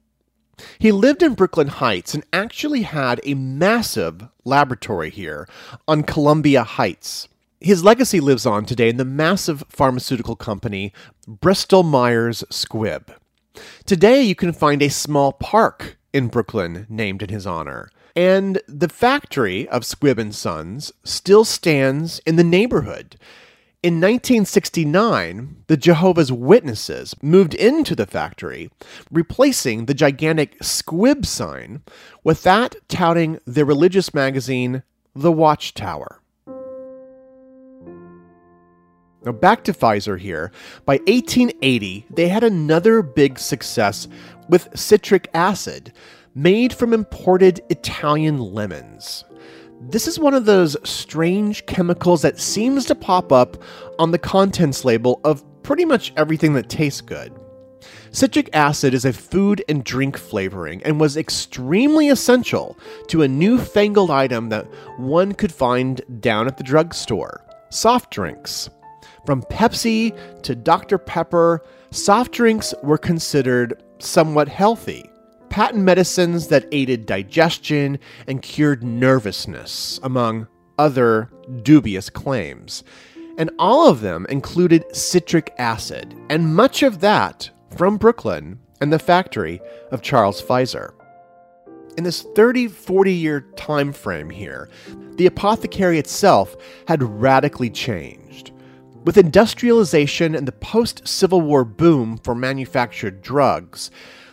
He 0.78 0.92
lived 0.92 1.24
in 1.24 1.36
Brooklyn 1.36 1.68
Heights 1.68 2.14
and 2.14 2.24
actually 2.34 2.82
had 2.82 3.22
a 3.24 3.36
massive 3.36 4.28
laboratory 4.44 5.10
here 5.10 5.48
on 5.88 6.04
Columbia 6.04 6.64
Heights. 6.64 7.29
His 7.62 7.84
legacy 7.84 8.22
lives 8.22 8.46
on 8.46 8.64
today 8.64 8.88
in 8.88 8.96
the 8.96 9.04
massive 9.04 9.66
pharmaceutical 9.68 10.38
company 10.38 10.94
Bristol 11.28 11.84
Myers 11.84 12.42
Squibb. 12.50 13.10
Today, 13.86 14.22
you 14.22 14.34
can 14.34 14.54
find 14.54 14.82
a 14.82 14.90
small 14.90 15.34
park 15.34 15.98
in 16.14 16.28
Brooklyn 16.28 16.86
named 16.88 17.22
in 17.22 17.28
his 17.28 17.46
honor. 17.46 17.90
And 18.16 18.62
the 18.66 18.88
factory 18.88 19.68
of 19.68 19.84
Squibb 19.84 20.18
and 20.18 20.34
Sons 20.34 20.94
still 21.04 21.44
stands 21.44 22.20
in 22.20 22.38
the 22.38 22.46
neighborhood. 22.46 23.18
In 23.84 23.96
1969, 23.96 25.64
the 25.68 25.78
Jehovah's 25.78 26.32
Witnesses 26.32 27.14
moved 27.22 27.54
into 27.54 27.94
the 27.94 28.06
factory, 28.06 28.70
replacing 29.12 29.86
the 29.86 29.94
gigantic 29.94 30.58
Squibb 30.60 31.26
sign 31.26 31.82
with 32.24 32.44
that 32.44 32.76
touting 32.88 33.40
their 33.46 33.66
religious 33.66 34.14
magazine, 34.14 34.84
The 35.14 35.32
Watchtower. 35.32 36.19
Now, 39.30 39.34
back 39.34 39.64
to 39.66 39.74
Pfizer 39.74 40.20
here. 40.20 40.52
By 40.86 40.96
1880, 41.06 42.08
they 42.10 42.30
had 42.30 42.44
another 42.44 43.04
big 43.04 43.38
success 43.38 44.08
with 44.50 44.76
citric 44.76 45.30
acid, 45.36 45.94
made 46.34 46.74
from 46.74 46.96
imported 46.96 47.62
Italian 47.70 48.40
lemons. 48.40 49.24
This 49.82 50.08
is 50.08 50.18
one 50.18 50.34
of 50.34 50.46
those 50.46 50.76
strange 50.84 51.68
chemicals 51.68 52.24
that 52.24 52.40
seems 52.40 52.86
to 52.86 52.96
pop 52.96 53.32
up 53.32 53.62
on 54.00 54.10
the 54.10 54.18
contents 54.18 54.84
label 54.84 55.22
of 55.24 55.46
pretty 55.62 55.86
much 55.86 56.12
everything 56.18 56.54
that 56.54 56.68
tastes 56.68 57.02
good. 57.02 57.32
Citric 58.10 58.50
acid 58.54 58.96
is 58.96 59.06
a 59.06 59.14
food 59.14 59.64
and 59.70 59.84
drink 59.84 60.18
flavoring 60.18 60.82
and 60.82 61.00
was 61.00 61.18
extremely 61.18 62.10
essential 62.10 62.76
to 63.10 63.22
a 63.22 63.28
newfangled 63.28 64.10
item 64.10 64.50
that 64.50 64.66
one 64.98 65.34
could 65.34 65.54
find 65.54 66.02
down 66.20 66.48
at 66.48 66.58
the 66.58 66.64
drugstore 66.64 67.46
soft 67.70 68.10
drinks. 68.10 68.72
From 69.30 69.44
Pepsi 69.44 70.18
to 70.42 70.56
Dr. 70.56 70.98
Pepper, 70.98 71.64
soft 71.92 72.32
drinks 72.32 72.74
were 72.82 72.98
considered 72.98 73.84
somewhat 74.00 74.48
healthy. 74.48 75.08
Patent 75.52 75.84
medicines 75.84 76.48
that 76.48 76.66
aided 76.72 77.06
digestion 77.06 78.00
and 78.26 78.42
cured 78.42 78.84
nervousness, 78.84 80.00
among 80.02 80.48
other 80.80 81.30
dubious 81.62 82.10
claims. 82.10 82.84
And 83.38 83.52
all 83.60 83.88
of 83.88 84.02
them 84.02 84.26
included 84.30 84.96
citric 84.96 85.54
acid, 85.60 86.16
and 86.32 86.56
much 86.56 86.82
of 86.82 87.00
that 87.02 87.52
from 87.78 87.98
Brooklyn 87.98 88.58
and 88.82 88.92
the 88.92 88.98
factory 88.98 89.62
of 89.92 90.02
Charles 90.02 90.42
Pfizer. 90.42 90.92
In 91.98 92.04
this 92.04 92.24
30 92.34 92.68
40 92.68 93.14
year 93.14 93.42
time 93.58 93.94
frame 93.94 94.32
here, 94.32 94.70
the 95.18 95.28
apothecary 95.28 96.00
itself 96.00 96.56
had 96.88 97.04
radically 97.04 97.70
changed. 97.70 98.29
With 99.10 99.18
industrialization 99.18 100.36
and 100.36 100.48
the 100.48 100.52
post 100.52 101.08
Civil 101.08 101.42
War 101.42 101.66
boom 101.66 102.20
for 102.20 102.36
manufactured 102.36 103.24
drugs, 103.24 103.90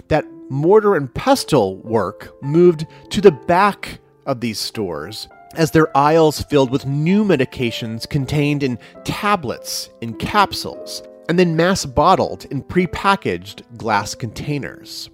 that 0.09 0.27
mortar 0.51 0.97
and 0.97 1.15
pestle 1.15 1.79
work 1.79 2.37
moved 2.43 2.87
to 3.09 3.23
the 3.23 3.33
back 3.33 4.01
of 4.27 4.43
these 4.43 4.59
stores 4.59 5.29
as 5.55 5.71
their 5.71 5.97
aisles 5.97 6.43
filled 6.43 6.71
with 6.71 6.85
new 6.85 7.25
medications 7.25 8.07
contained 8.07 8.63
in 8.63 8.79
tablets, 9.03 9.89
in 10.03 10.13
capsules, 10.13 11.03
and 11.31 11.39
then 11.39 11.57
mass 11.57 11.87
bottled 11.87 12.45
in 12.51 12.63
prepackaged 12.63 13.63
glass 13.79 14.15
containers. 14.15 15.09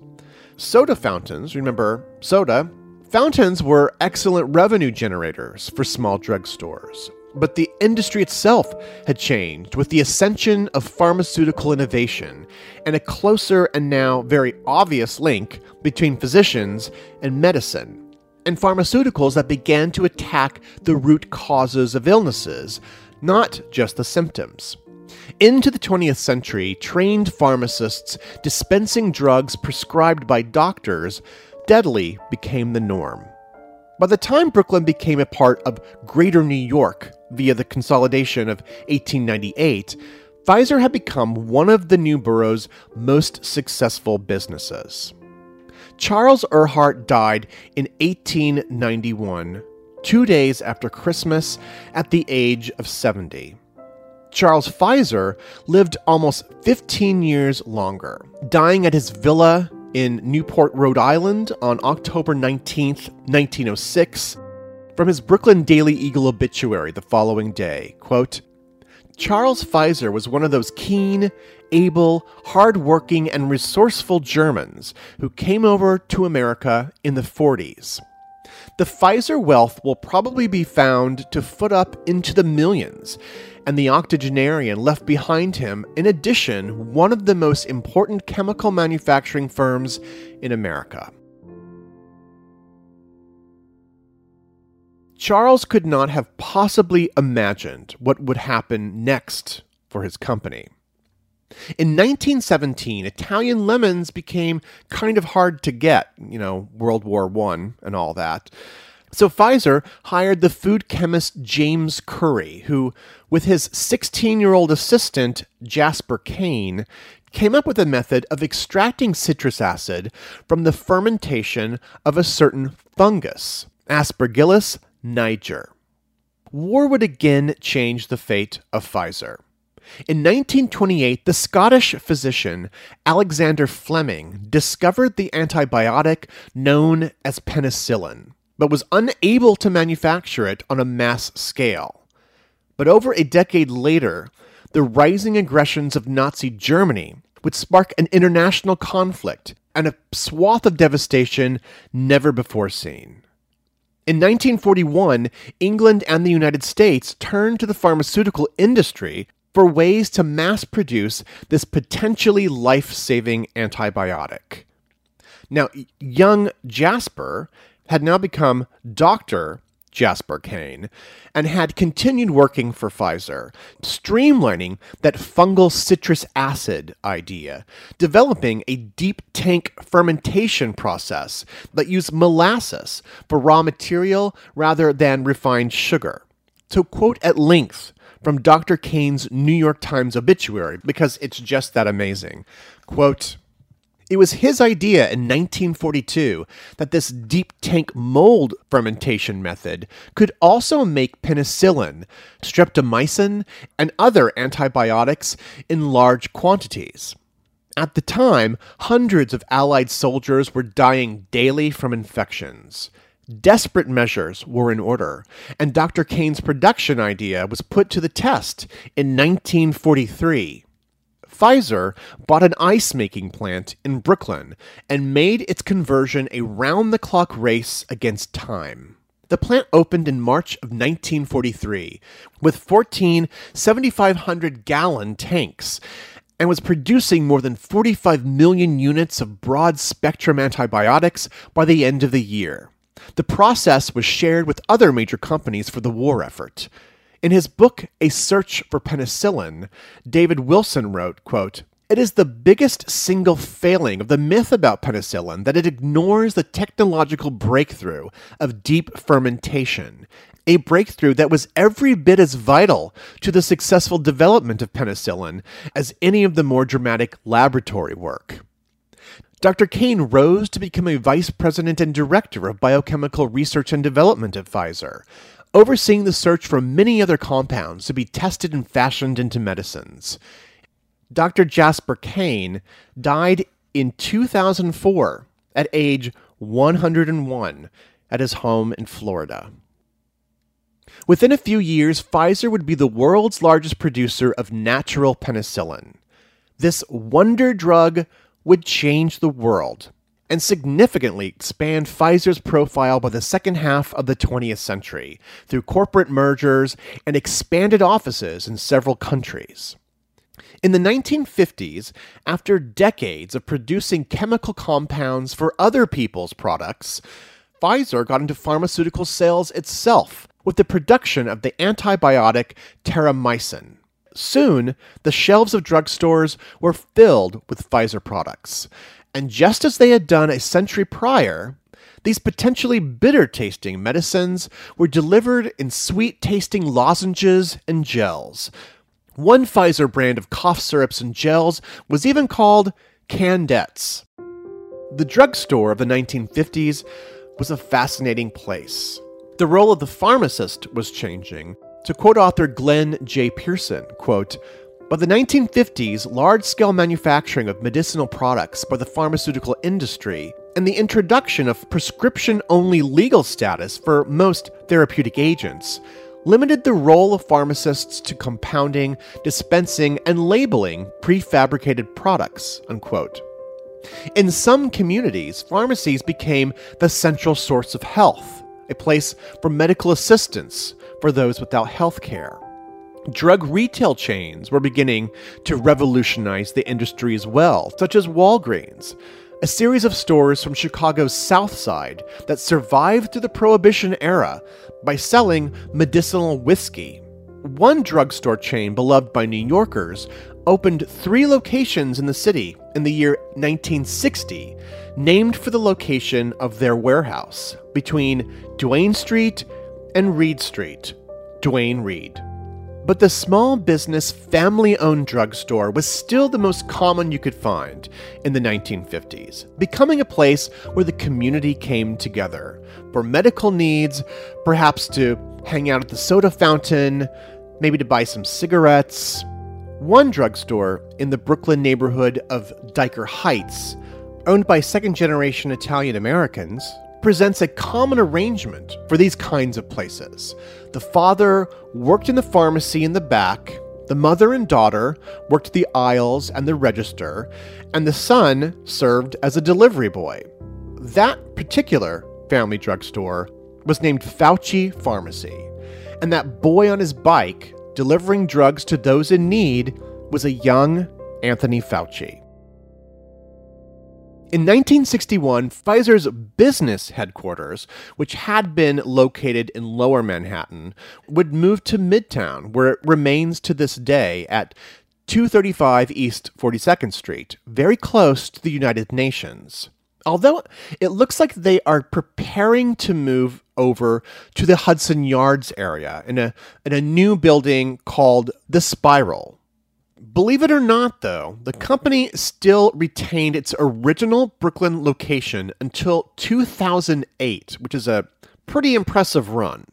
Soda 0.56 0.96
fountains, 0.96 1.54
remember 1.54 2.04
soda, 2.18 2.68
fountains 3.10 3.62
were 3.62 3.94
excellent 4.00 4.56
revenue 4.56 4.90
generators 4.90 5.70
for 5.70 5.84
small 5.84 6.18
drugstores. 6.18 7.12
But 7.34 7.54
the 7.54 7.70
industry 7.80 8.22
itself 8.22 8.72
had 9.06 9.18
changed 9.18 9.74
with 9.74 9.88
the 9.88 10.00
ascension 10.00 10.68
of 10.74 10.84
pharmaceutical 10.84 11.72
innovation 11.72 12.46
and 12.84 12.94
a 12.94 13.00
closer 13.00 13.66
and 13.74 13.88
now 13.88 14.22
very 14.22 14.54
obvious 14.66 15.18
link 15.18 15.60
between 15.82 16.16
physicians 16.16 16.90
and 17.22 17.40
medicine, 17.40 18.14
and 18.44 18.58
pharmaceuticals 18.58 19.34
that 19.34 19.48
began 19.48 19.90
to 19.92 20.04
attack 20.04 20.60
the 20.82 20.96
root 20.96 21.30
causes 21.30 21.94
of 21.94 22.08
illnesses, 22.08 22.80
not 23.22 23.60
just 23.70 23.96
the 23.96 24.04
symptoms. 24.04 24.76
Into 25.40 25.70
the 25.70 25.78
20th 25.78 26.16
century, 26.16 26.74
trained 26.76 27.32
pharmacists 27.32 28.18
dispensing 28.42 29.12
drugs 29.12 29.56
prescribed 29.56 30.26
by 30.26 30.42
doctors 30.42 31.22
deadly 31.66 32.18
became 32.30 32.72
the 32.72 32.80
norm. 32.80 33.24
By 34.02 34.08
the 34.08 34.16
time 34.16 34.50
Brooklyn 34.50 34.82
became 34.82 35.20
a 35.20 35.26
part 35.26 35.62
of 35.62 35.78
Greater 36.06 36.42
New 36.42 36.56
York 36.56 37.12
via 37.30 37.54
the 37.54 37.62
consolidation 37.62 38.48
of 38.48 38.60
1898, 38.88 39.96
Pfizer 40.44 40.80
had 40.80 40.90
become 40.90 41.46
one 41.46 41.68
of 41.68 41.88
the 41.88 41.96
new 41.96 42.18
borough's 42.18 42.68
most 42.96 43.44
successful 43.44 44.18
businesses. 44.18 45.14
Charles 45.98 46.44
Erhardt 46.50 47.06
died 47.06 47.46
in 47.76 47.86
1891, 48.00 49.62
two 50.02 50.26
days 50.26 50.60
after 50.60 50.90
Christmas, 50.90 51.60
at 51.94 52.10
the 52.10 52.24
age 52.26 52.72
of 52.80 52.88
70. 52.88 53.54
Charles 54.32 54.66
Pfizer 54.66 55.38
lived 55.68 55.96
almost 56.08 56.42
15 56.64 57.22
years 57.22 57.64
longer, 57.68 58.20
dying 58.48 58.84
at 58.84 58.94
his 58.94 59.10
villa 59.10 59.70
in 59.94 60.20
Newport, 60.22 60.72
Rhode 60.74 60.98
Island 60.98 61.52
on 61.60 61.80
October 61.82 62.34
19, 62.34 62.94
1906, 62.94 64.36
from 64.96 65.08
his 65.08 65.20
Brooklyn 65.20 65.62
Daily 65.62 65.94
Eagle 65.94 66.26
obituary 66.26 66.92
the 66.92 67.02
following 67.02 67.52
day, 67.52 67.96
quote, 68.00 68.40
Charles 69.16 69.62
Pfizer 69.62 70.12
was 70.12 70.28
one 70.28 70.42
of 70.42 70.50
those 70.50 70.72
keen, 70.74 71.30
able, 71.70 72.26
hard-working, 72.46 73.30
and 73.30 73.50
resourceful 73.50 74.20
Germans 74.20 74.94
who 75.20 75.30
came 75.30 75.64
over 75.64 75.98
to 75.98 76.24
America 76.24 76.92
in 77.04 77.14
the 77.14 77.20
40s. 77.20 78.00
The 78.78 78.84
Pfizer 78.84 79.42
wealth 79.42 79.80
will 79.84 79.96
probably 79.96 80.46
be 80.46 80.64
found 80.64 81.30
to 81.30 81.42
foot 81.42 81.72
up 81.72 82.08
into 82.08 82.34
the 82.34 82.44
millions, 82.44 83.18
and 83.66 83.78
the 83.78 83.88
octogenarian 83.88 84.78
left 84.78 85.06
behind 85.06 85.56
him, 85.56 85.86
in 85.96 86.06
addition, 86.06 86.92
one 86.92 87.12
of 87.12 87.26
the 87.26 87.34
most 87.34 87.64
important 87.66 88.26
chemical 88.26 88.70
manufacturing 88.70 89.48
firms 89.48 90.00
in 90.40 90.52
America. 90.52 91.12
Charles 95.16 95.64
could 95.64 95.86
not 95.86 96.10
have 96.10 96.36
possibly 96.36 97.08
imagined 97.16 97.94
what 98.00 98.18
would 98.18 98.38
happen 98.38 99.04
next 99.04 99.62
for 99.88 100.02
his 100.02 100.16
company. 100.16 100.66
In 101.78 101.94
1917, 101.94 103.06
Italian 103.06 103.66
lemons 103.66 104.10
became 104.10 104.60
kind 104.88 105.16
of 105.16 105.24
hard 105.26 105.62
to 105.62 105.70
get, 105.70 106.08
you 106.18 106.38
know, 106.38 106.68
World 106.74 107.04
War 107.04 107.30
I 107.50 107.72
and 107.82 107.94
all 107.94 108.14
that. 108.14 108.50
So 109.12 109.28
Pfizer 109.28 109.84
hired 110.04 110.40
the 110.40 110.48
food 110.48 110.88
chemist 110.88 111.42
James 111.42 112.00
Currie, 112.00 112.60
who, 112.66 112.94
with 113.32 113.44
his 113.44 113.70
16 113.72 114.40
year 114.40 114.52
old 114.52 114.70
assistant 114.70 115.44
Jasper 115.62 116.18
Kane, 116.18 116.84
came 117.30 117.54
up 117.54 117.66
with 117.66 117.78
a 117.78 117.86
method 117.86 118.26
of 118.30 118.42
extracting 118.42 119.14
citrus 119.14 119.58
acid 119.58 120.12
from 120.46 120.64
the 120.64 120.72
fermentation 120.72 121.80
of 122.04 122.18
a 122.18 122.24
certain 122.24 122.76
fungus, 122.94 123.64
Aspergillus 123.88 124.78
niger. 125.02 125.72
War 126.50 126.86
would 126.86 127.02
again 127.02 127.54
change 127.58 128.08
the 128.08 128.18
fate 128.18 128.60
of 128.70 128.84
Pfizer. 128.84 129.38
In 130.06 130.18
1928, 130.18 131.24
the 131.24 131.32
Scottish 131.32 131.94
physician 131.94 132.68
Alexander 133.06 133.66
Fleming 133.66 134.44
discovered 134.50 135.16
the 135.16 135.30
antibiotic 135.32 136.28
known 136.54 137.12
as 137.24 137.38
penicillin 137.40 138.32
but 138.58 138.70
was 138.70 138.84
unable 138.92 139.56
to 139.56 139.70
manufacture 139.70 140.46
it 140.46 140.62
on 140.68 140.78
a 140.78 140.84
mass 140.84 141.32
scale. 141.34 142.01
But 142.82 142.88
over 142.88 143.14
a 143.14 143.22
decade 143.22 143.70
later, 143.70 144.26
the 144.72 144.82
rising 144.82 145.36
aggressions 145.36 145.94
of 145.94 146.08
Nazi 146.08 146.50
Germany 146.50 147.14
would 147.44 147.54
spark 147.54 147.94
an 147.96 148.08
international 148.10 148.74
conflict 148.74 149.54
and 149.72 149.86
a 149.86 149.94
swath 150.10 150.66
of 150.66 150.78
devastation 150.78 151.60
never 151.92 152.32
before 152.32 152.68
seen. 152.68 153.22
In 154.04 154.16
1941, 154.16 155.30
England 155.60 156.02
and 156.08 156.26
the 156.26 156.32
United 156.32 156.64
States 156.64 157.14
turned 157.20 157.60
to 157.60 157.66
the 157.66 157.72
pharmaceutical 157.72 158.48
industry 158.58 159.28
for 159.54 159.64
ways 159.64 160.10
to 160.10 160.24
mass 160.24 160.64
produce 160.64 161.22
this 161.50 161.64
potentially 161.64 162.48
life 162.48 162.92
saving 162.92 163.46
antibiotic. 163.54 164.64
Now, 165.48 165.68
young 166.00 166.50
Jasper 166.66 167.48
had 167.90 168.02
now 168.02 168.18
become 168.18 168.66
Dr. 168.92 169.62
Jasper 169.92 170.38
Kane, 170.38 170.90
and 171.34 171.46
had 171.46 171.76
continued 171.76 172.30
working 172.30 172.72
for 172.72 172.88
Pfizer, 172.88 173.54
streamlining 173.82 174.78
that 175.02 175.14
fungal 175.14 175.70
citrus 175.70 176.26
acid 176.34 176.96
idea, 177.04 177.64
developing 177.98 178.64
a 178.66 178.76
deep 178.76 179.22
tank 179.32 179.72
fermentation 179.82 180.72
process 180.72 181.44
that 181.72 181.88
used 181.88 182.12
molasses 182.12 183.02
for 183.28 183.38
raw 183.38 183.62
material 183.62 184.34
rather 184.56 184.92
than 184.92 185.22
refined 185.22 185.72
sugar. 185.72 186.22
To 186.70 186.82
quote 186.82 187.18
at 187.22 187.38
length 187.38 187.92
from 188.24 188.40
Dr. 188.40 188.76
Kane's 188.76 189.30
New 189.30 189.52
York 189.52 189.78
Times 189.80 190.16
obituary, 190.16 190.78
because 190.84 191.18
it's 191.20 191.38
just 191.38 191.74
that 191.74 191.86
amazing, 191.86 192.44
quote, 192.86 193.36
it 194.12 194.18
was 194.18 194.34
his 194.34 194.60
idea 194.60 195.04
in 195.04 195.20
1942 195.20 196.46
that 196.76 196.90
this 196.90 197.08
deep 197.08 197.54
tank 197.62 197.94
mold 197.96 198.52
fermentation 198.70 199.42
method 199.42 199.88
could 200.14 200.30
also 200.38 200.84
make 200.84 201.22
penicillin, 201.22 202.04
streptomycin, 202.42 203.46
and 203.78 203.90
other 203.98 204.30
antibiotics 204.36 205.34
in 205.70 205.92
large 205.92 206.30
quantities. 206.34 207.16
At 207.74 207.94
the 207.94 208.02
time, 208.02 208.58
hundreds 208.80 209.32
of 209.32 209.42
Allied 209.50 209.88
soldiers 209.88 210.54
were 210.54 210.62
dying 210.62 211.26
daily 211.30 211.70
from 211.70 211.94
infections. 211.94 212.90
Desperate 213.40 213.88
measures 213.88 214.46
were 214.46 214.70
in 214.70 214.78
order, 214.78 215.24
and 215.58 215.72
Dr. 215.72 216.04
Kane's 216.04 216.42
production 216.42 217.00
idea 217.00 217.46
was 217.46 217.62
put 217.62 217.88
to 217.88 218.00
the 218.02 218.10
test 218.10 218.66
in 218.94 219.16
1943. 219.16 220.66
Pfizer 221.32 221.96
bought 222.26 222.42
an 222.42 222.54
ice 222.60 222.94
making 222.94 223.30
plant 223.30 223.76
in 223.84 224.00
Brooklyn 224.00 224.54
and 224.88 225.14
made 225.14 225.42
its 225.42 225.62
conversion 225.62 226.28
a 226.30 226.42
round 226.42 226.92
the 226.92 226.98
clock 226.98 227.36
race 227.36 227.84
against 227.88 228.32
time. 228.32 228.96
The 229.28 229.38
plant 229.38 229.66
opened 229.72 230.08
in 230.08 230.20
March 230.20 230.56
of 230.56 230.68
1943 230.68 232.00
with 232.40 232.56
14 232.56 233.28
7,500 233.54 234.64
gallon 234.64 235.16
tanks 235.16 235.80
and 236.38 236.48
was 236.48 236.60
producing 236.60 237.26
more 237.26 237.40
than 237.40 237.56
45 237.56 238.26
million 238.26 238.78
units 238.78 239.20
of 239.20 239.40
broad 239.40 239.78
spectrum 239.78 240.38
antibiotics 240.38 241.28
by 241.54 241.64
the 241.64 241.84
end 241.84 242.02
of 242.02 242.10
the 242.10 242.20
year. 242.20 242.70
The 243.14 243.24
process 243.24 243.94
was 243.94 244.04
shared 244.04 244.46
with 244.46 244.60
other 244.68 244.92
major 244.92 245.16
companies 245.16 245.70
for 245.70 245.80
the 245.80 245.90
war 245.90 246.22
effort. 246.22 246.68
In 247.22 247.30
his 247.30 247.46
book 247.46 247.86
A 248.00 248.08
Search 248.08 248.64
for 248.68 248.80
Penicillin, 248.80 249.68
David 250.08 250.40
Wilson 250.40 250.90
wrote, 250.90 251.22
quote, 251.22 251.62
it 251.88 251.96
is 251.96 252.12
the 252.12 252.24
biggest 252.24 252.90
single 252.90 253.36
failing 253.36 254.00
of 254.00 254.08
the 254.08 254.18
myth 254.18 254.50
about 254.50 254.82
penicillin 254.82 255.44
that 255.44 255.56
it 255.56 255.66
ignores 255.66 256.34
the 256.34 256.42
technological 256.42 257.30
breakthrough 257.30 258.08
of 258.40 258.64
deep 258.64 258.98
fermentation, 258.98 260.08
a 260.48 260.56
breakthrough 260.56 261.14
that 261.14 261.30
was 261.30 261.46
every 261.54 261.94
bit 261.94 262.18
as 262.18 262.34
vital 262.34 262.92
to 263.20 263.30
the 263.30 263.42
successful 263.42 263.98
development 263.98 264.60
of 264.60 264.72
penicillin 264.72 265.42
as 265.76 265.94
any 266.02 266.24
of 266.24 266.34
the 266.34 266.42
more 266.42 266.64
dramatic 266.64 267.16
laboratory 267.24 267.94
work. 267.94 268.44
Dr. 269.40 269.66
Kane 269.66 270.02
rose 270.02 270.48
to 270.50 270.60
become 270.60 270.88
a 270.88 270.96
vice 270.96 271.30
president 271.30 271.80
and 271.80 271.94
director 271.94 272.48
of 272.48 272.60
biochemical 272.60 273.28
research 273.28 273.72
and 273.72 273.82
development 273.82 274.36
at 274.36 274.46
Pfizer, 274.46 275.02
overseeing 275.54 276.04
the 276.04 276.12
search 276.12 276.46
for 276.46 276.60
many 276.60 277.02
other 277.02 277.16
compounds 277.16 277.86
to 277.86 277.92
be 277.92 278.04
tested 278.04 278.52
and 278.52 278.68
fashioned 278.68 279.18
into 279.18 279.38
medicines. 279.38 280.18
Dr. 281.12 281.44
Jasper 281.44 281.96
Kane 281.96 282.62
died 282.98 283.44
in 283.74 283.92
2004 283.92 285.26
at 285.54 285.68
age 285.72 286.12
101 286.38 287.70
at 288.10 288.20
his 288.20 288.32
home 288.34 288.74
in 288.78 288.86
Florida. 288.86 289.50
Within 291.06 291.32
a 291.32 291.38
few 291.38 291.58
years, 291.58 292.02
Pfizer 292.02 292.50
would 292.50 292.66
be 292.66 292.74
the 292.74 292.86
world's 292.86 293.42
largest 293.42 293.78
producer 293.78 294.32
of 294.32 294.52
natural 294.52 295.14
penicillin. 295.14 295.94
This 296.58 296.84
wonder 296.88 297.54
drug 297.54 298.06
would 298.44 298.64
change 298.64 299.18
the 299.18 299.28
world 299.28 299.92
and 300.32 300.42
significantly 300.42 301.26
expand 301.26 301.84
Pfizer's 301.84 302.38
profile 302.38 302.98
by 303.00 303.10
the 303.10 303.20
second 303.20 303.56
half 303.56 303.92
of 303.92 304.06
the 304.06 304.16
20th 304.16 304.56
century 304.56 305.20
through 305.46 305.60
corporate 305.60 306.08
mergers 306.08 306.74
and 307.06 307.14
expanded 307.14 307.82
offices 307.82 308.48
in 308.48 308.56
several 308.56 308.96
countries. 308.96 309.76
In 310.62 310.72
the 310.72 310.78
1950s, 310.78 311.92
after 312.26 312.58
decades 312.58 313.34
of 313.34 313.44
producing 313.44 314.06
chemical 314.06 314.54
compounds 314.54 315.34
for 315.34 315.54
other 315.58 315.86
people's 315.86 316.32
products, 316.32 317.02
Pfizer 317.60 318.06
got 318.06 318.22
into 318.22 318.34
pharmaceutical 318.34 319.04
sales 319.04 319.50
itself 319.50 320.26
with 320.46 320.56
the 320.56 320.64
production 320.64 321.28
of 321.28 321.42
the 321.42 321.52
antibiotic 321.58 322.52
terramycin. 322.86 323.76
Soon, 324.14 324.76
the 325.02 325.12
shelves 325.12 325.52
of 325.52 325.62
drugstores 325.62 326.38
were 326.58 326.72
filled 326.72 327.42
with 327.50 327.68
Pfizer 327.68 328.02
products. 328.02 328.68
And 329.14 329.28
just 329.28 329.64
as 329.64 329.78
they 329.78 329.90
had 329.90 330.06
done 330.06 330.30
a 330.30 330.40
century 330.40 330.84
prior, 330.84 331.58
these 332.04 332.18
potentially 332.18 332.78
bitter 332.78 333.26
tasting 333.26 333.82
medicines 333.82 334.48
were 334.76 334.88
delivered 334.88 335.52
in 335.58 335.70
sweet 335.70 336.20
tasting 336.20 336.64
lozenges 336.64 337.58
and 337.68 337.84
gels, 337.84 338.50
one 339.14 339.44
Pfizer 339.44 339.90
brand 339.90 340.16
of 340.16 340.30
cough 340.30 340.58
syrups 340.58 341.00
and 341.00 341.14
gels 341.14 341.60
was 341.88 342.06
even 342.06 342.26
called 342.26 342.72
Candettes. 343.08 344.04
The 344.96 345.04
drugstore 345.04 345.70
of 345.70 345.78
the 345.78 345.84
1950s 345.84 346.84
was 347.38 347.50
a 347.50 347.56
fascinating 347.56 348.30
place. 348.30 348.98
The 349.38 349.46
role 349.46 349.70
of 349.70 349.80
the 349.80 349.86
pharmacist 349.86 350.72
was 350.72 350.90
changing. 350.90 351.56
To 351.86 351.94
quote 351.94 352.16
author 352.16 352.46
Glenn 352.46 352.96
J. 353.04 353.28
Pearson, 353.30 353.84
quote, 353.98 354.36
by 354.92 354.96
the 354.96 355.06
1950s, 355.06 356.04
large 356.12 356.44
scale 356.44 356.74
manufacturing 356.74 357.48
of 357.48 357.62
medicinal 357.62 358.06
products 358.06 358.62
by 358.62 358.76
the 358.76 358.84
pharmaceutical 358.84 359.56
industry 359.62 360.34
and 360.54 360.68
the 360.68 360.76
introduction 360.76 361.48
of 361.48 361.70
prescription 361.70 362.42
only 362.50 362.82
legal 362.82 363.22
status 363.22 363.78
for 363.78 364.04
most 364.04 364.50
therapeutic 364.68 365.18
agents 365.18 365.80
limited 366.26 366.62
the 366.62 366.74
role 366.74 367.14
of 367.14 367.26
pharmacists 367.26 368.02
to 368.02 368.14
compounding, 368.14 368.94
dispensing, 369.24 369.98
and 370.04 370.28
labeling 370.28 370.84
prefabricated 371.00 371.96
products. 371.96 372.60
Unquote. 372.68 373.22
In 374.14 374.30
some 374.30 374.68
communities, 374.68 375.40
pharmacies 375.40 376.02
became 376.02 376.52
the 376.80 376.90
central 376.90 377.34
source 377.34 377.74
of 377.74 377.82
health, 377.82 378.42
a 378.68 378.74
place 378.74 379.14
for 379.40 379.48
medical 379.48 379.90
assistance 379.90 380.74
for 381.00 381.10
those 381.10 381.40
without 381.40 381.70
health 381.70 382.02
care. 382.02 382.41
Drug 383.10 383.42
retail 383.44 383.96
chains 383.96 384.52
were 384.52 384.60
beginning 384.60 385.10
to 385.44 385.56
revolutionize 385.56 386.52
the 386.52 386.66
industry 386.68 387.16
as 387.16 387.26
well, 387.26 387.72
such 387.76 387.96
as 387.96 388.06
Walgreens, 388.06 388.94
a 389.42 389.46
series 389.46 389.84
of 389.84 389.96
stores 389.96 390.42
from 390.42 390.54
Chicago's 390.54 391.12
South 391.12 391.52
Side 391.52 392.04
that 392.28 392.38
survived 392.38 393.10
through 393.10 393.22
the 393.22 393.28
Prohibition 393.28 393.96
era 394.00 394.40
by 394.84 394.94
selling 394.94 395.52
medicinal 395.72 396.38
whiskey. 396.38 396.98
One 397.42 397.82
drugstore 397.82 398.36
chain 398.36 398.72
beloved 398.72 399.12
by 399.12 399.26
New 399.26 399.44
Yorkers 399.48 400.06
opened 400.46 400.88
three 400.88 401.26
locations 401.26 401.98
in 401.98 402.06
the 402.06 402.14
city 402.14 402.56
in 402.76 402.84
the 402.84 402.92
year 402.92 403.16
1960, 403.34 404.56
named 404.96 405.34
for 405.34 405.50
the 405.50 405.58
location 405.58 406.34
of 406.38 406.60
their 406.60 406.76
warehouse 406.76 407.56
between 407.74 408.32
Duane 408.58 408.94
Street 408.94 409.44
and 409.96 410.16
Reade 410.16 410.40
Street. 410.40 410.94
Duane 411.40 411.80
Reade. 411.80 412.22
But 412.84 412.98
the 412.98 413.08
small 413.08 413.56
business, 413.56 414.10
family 414.10 414.76
owned 414.78 415.06
drugstore 415.06 415.70
was 415.70 415.86
still 415.86 416.28
the 416.28 416.38
most 416.38 416.68
common 416.68 417.12
you 417.12 417.18
could 417.20 417.34
find 417.34 417.88
in 418.24 418.32
the 418.32 418.40
1950s, 418.40 419.46
becoming 419.56 420.00
a 420.00 420.04
place 420.04 420.48
where 420.72 420.84
the 420.84 420.92
community 420.92 421.54
came 421.54 421.96
together 421.96 422.60
for 422.92 423.04
medical 423.04 423.52
needs, 423.52 424.02
perhaps 424.44 424.88
to 424.88 425.16
hang 425.46 425.70
out 425.70 425.80
at 425.80 425.90
the 425.90 425.96
soda 425.96 426.30
fountain, 426.30 427.08
maybe 427.60 427.78
to 427.78 427.84
buy 427.84 428.02
some 428.02 428.24
cigarettes. 428.24 429.24
One 429.78 430.10
drugstore 430.10 430.82
in 430.98 431.10
the 431.10 431.18
Brooklyn 431.18 431.62
neighborhood 431.62 432.20
of 432.30 432.52
Dyker 432.72 433.06
Heights, 433.06 433.76
owned 434.26 434.48
by 434.48 434.58
second 434.58 434.96
generation 434.96 435.52
Italian 435.52 435.94
Americans, 435.94 436.68
presents 437.00 437.42
a 437.42 437.48
common 437.48 437.98
arrangement 437.98 438.76
for 438.88 438.96
these 438.96 439.16
kinds 439.16 439.56
of 439.58 439.68
places. 439.68 440.34
The 440.72 440.80
father 440.80 441.48
worked 441.74 442.08
in 442.08 442.14
the 442.14 442.22
pharmacy 442.22 442.82
in 442.82 442.94
the 442.94 443.00
back, 443.00 443.52
the 443.88 443.94
mother 443.94 444.32
and 444.32 444.48
daughter 444.48 444.96
worked 445.28 445.52
the 445.52 445.66
aisles 445.74 446.30
and 446.30 446.48
the 446.48 446.54
register, 446.54 447.30
and 447.74 447.86
the 447.86 447.92
son 447.92 448.56
served 448.64 449.16
as 449.22 449.36
a 449.36 449.42
delivery 449.42 449.90
boy. 449.90 450.22
That 450.80 451.36
particular 451.36 452.06
family 452.30 452.56
drugstore 452.56 453.28
was 453.66 453.82
named 453.82 454.00
Fauci 454.00 454.74
Pharmacy, 454.82 455.46
and 456.00 456.10
that 456.12 456.40
boy 456.40 456.70
on 456.70 456.78
his 456.78 456.94
bike 456.94 457.54
delivering 457.74 458.26
drugs 458.26 458.64
to 458.66 458.78
those 458.78 459.10
in 459.10 459.28
need 459.28 459.78
was 460.10 460.24
a 460.24 460.32
young 460.32 460.88
Anthony 461.22 461.60
Fauci. 461.60 462.21
In 464.32 464.46
1961, 464.46 465.50
Pfizer's 465.50 466.08
business 466.08 466.88
headquarters, 466.88 467.66
which 467.96 468.14
had 468.14 468.54
been 468.54 468.80
located 468.82 469.50
in 469.50 469.76
lower 469.76 470.02
Manhattan, 470.02 470.72
would 471.06 471.34
move 471.34 471.62
to 471.64 471.76
Midtown, 471.76 472.54
where 472.54 472.68
it 472.68 472.78
remains 472.82 473.40
to 473.40 473.52
this 473.52 473.76
day 473.76 474.26
at 474.28 474.54
235 475.06 475.90
East 475.90 476.30
42nd 476.38 476.94
Street, 476.94 477.36
very 477.46 477.76
close 477.76 478.30
to 478.30 478.40
the 478.40 478.50
United 478.50 478.90
Nations. 478.90 479.68
Although 480.06 480.42
it 480.80 480.88
looks 480.88 481.20
like 481.20 481.34
they 481.34 481.60
are 481.66 481.82
preparing 481.82 482.74
to 482.76 482.94
move 482.94 483.44
over 483.58 484.02
to 484.36 484.46
the 484.46 484.56
Hudson 484.56 485.04
Yards 485.04 485.52
area 485.58 486.04
in 486.06 486.16
a, 486.16 486.32
in 486.64 486.72
a 486.72 486.80
new 486.80 487.16
building 487.16 487.80
called 487.84 488.30
The 488.48 488.62
Spiral. 488.62 489.38
Believe 490.02 490.42
it 490.42 490.50
or 490.50 490.58
not, 490.58 491.00
though, 491.00 491.38
the 491.44 491.52
company 491.52 492.10
still 492.14 492.72
retained 492.74 493.36
its 493.36 493.54
original 493.58 494.34
Brooklyn 494.40 494.82
location 494.82 495.52
until 495.60 496.10
2008, 496.16 497.58
which 497.60 497.74
is 497.74 497.86
a 497.86 498.08
pretty 498.46 498.74
impressive 498.74 499.30
run. 499.30 499.66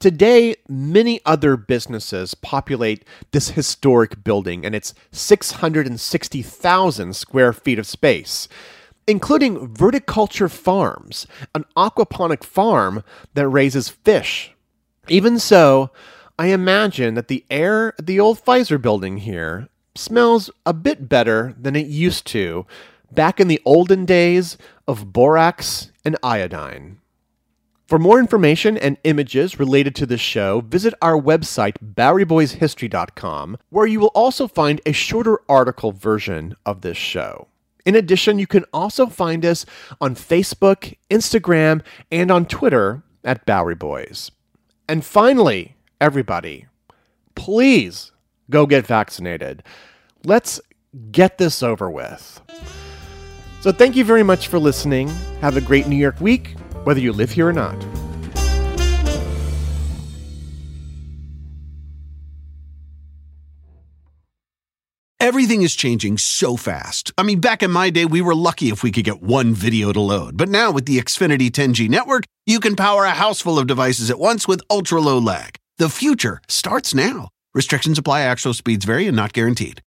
Today, 0.00 0.56
many 0.68 1.20
other 1.24 1.56
businesses 1.56 2.34
populate 2.34 3.04
this 3.30 3.50
historic 3.50 4.24
building 4.24 4.66
and 4.66 4.74
its 4.74 4.94
660,000 5.12 7.14
square 7.14 7.52
feet 7.52 7.78
of 7.78 7.86
space, 7.86 8.48
including 9.06 9.68
Verticulture 9.68 10.50
Farms, 10.50 11.28
an 11.54 11.64
aquaponic 11.76 12.42
farm 12.42 13.04
that 13.34 13.48
raises 13.48 13.90
fish. 13.90 14.52
Even 15.08 15.38
so, 15.38 15.92
I 16.38 16.48
imagine 16.48 17.14
that 17.14 17.28
the 17.28 17.44
air 17.50 17.94
at 17.98 18.06
the 18.06 18.20
old 18.20 18.44
Pfizer 18.44 18.80
building 18.80 19.18
here 19.18 19.68
smells 19.94 20.50
a 20.66 20.74
bit 20.74 21.08
better 21.08 21.54
than 21.58 21.74
it 21.74 21.86
used 21.86 22.26
to 22.28 22.66
back 23.10 23.40
in 23.40 23.48
the 23.48 23.62
olden 23.64 24.04
days 24.04 24.58
of 24.86 25.12
borax 25.12 25.90
and 26.04 26.16
iodine. 26.22 26.98
For 27.86 27.98
more 27.98 28.18
information 28.18 28.76
and 28.76 28.98
images 29.04 29.60
related 29.60 29.94
to 29.94 30.06
this 30.06 30.20
show, 30.20 30.60
visit 30.60 30.92
our 31.00 31.18
website, 31.18 31.76
BoweryBoysHistory.com, 31.94 33.58
where 33.70 33.86
you 33.86 34.00
will 34.00 34.08
also 34.08 34.48
find 34.48 34.80
a 34.84 34.92
shorter 34.92 35.38
article 35.48 35.92
version 35.92 36.56
of 36.66 36.80
this 36.80 36.96
show. 36.96 37.46
In 37.86 37.94
addition, 37.94 38.40
you 38.40 38.48
can 38.48 38.64
also 38.72 39.06
find 39.06 39.46
us 39.46 39.64
on 40.00 40.16
Facebook, 40.16 40.96
Instagram, 41.08 41.82
and 42.10 42.32
on 42.32 42.44
Twitter 42.44 43.04
at 43.22 43.46
Bowery 43.46 43.76
Boys. 43.76 44.32
And 44.88 45.04
finally, 45.04 45.75
everybody, 46.00 46.66
please 47.34 48.12
go 48.50 48.66
get 48.66 48.86
vaccinated. 48.86 49.62
Let's 50.24 50.60
get 51.10 51.38
this 51.38 51.62
over 51.62 51.90
with. 51.90 52.40
So, 53.60 53.72
thank 53.72 53.96
you 53.96 54.04
very 54.04 54.22
much 54.22 54.48
for 54.48 54.58
listening. 54.58 55.08
Have 55.40 55.56
a 55.56 55.60
great 55.60 55.86
New 55.86 55.96
York 55.96 56.20
week, 56.20 56.54
whether 56.84 57.00
you 57.00 57.12
live 57.12 57.32
here 57.32 57.48
or 57.48 57.52
not. 57.52 57.76
Everything 65.18 65.62
is 65.62 65.74
changing 65.74 66.18
so 66.18 66.56
fast. 66.56 67.12
I 67.18 67.24
mean, 67.24 67.40
back 67.40 67.64
in 67.64 67.72
my 67.72 67.90
day, 67.90 68.04
we 68.04 68.20
were 68.20 68.34
lucky 68.34 68.68
if 68.68 68.84
we 68.84 68.92
could 68.92 69.04
get 69.04 69.22
one 69.22 69.54
video 69.54 69.92
to 69.92 70.00
load. 70.00 70.36
But 70.36 70.48
now 70.48 70.70
with 70.70 70.86
the 70.86 70.98
Xfinity 70.98 71.50
10G 71.50 71.88
network, 71.88 72.24
you 72.46 72.60
can 72.60 72.76
power 72.76 73.04
a 73.04 73.10
house 73.10 73.40
full 73.40 73.58
of 73.58 73.66
devices 73.66 74.08
at 74.08 74.20
once 74.20 74.46
with 74.46 74.60
ultra 74.70 75.00
low 75.00 75.18
lag. 75.18 75.56
The 75.78 75.90
future 75.90 76.40
starts 76.48 76.94
now. 76.94 77.28
Restrictions 77.52 77.98
apply, 77.98 78.22
actual 78.22 78.54
speeds 78.54 78.86
vary 78.86 79.06
and 79.08 79.14
not 79.14 79.34
guaranteed. 79.34 79.82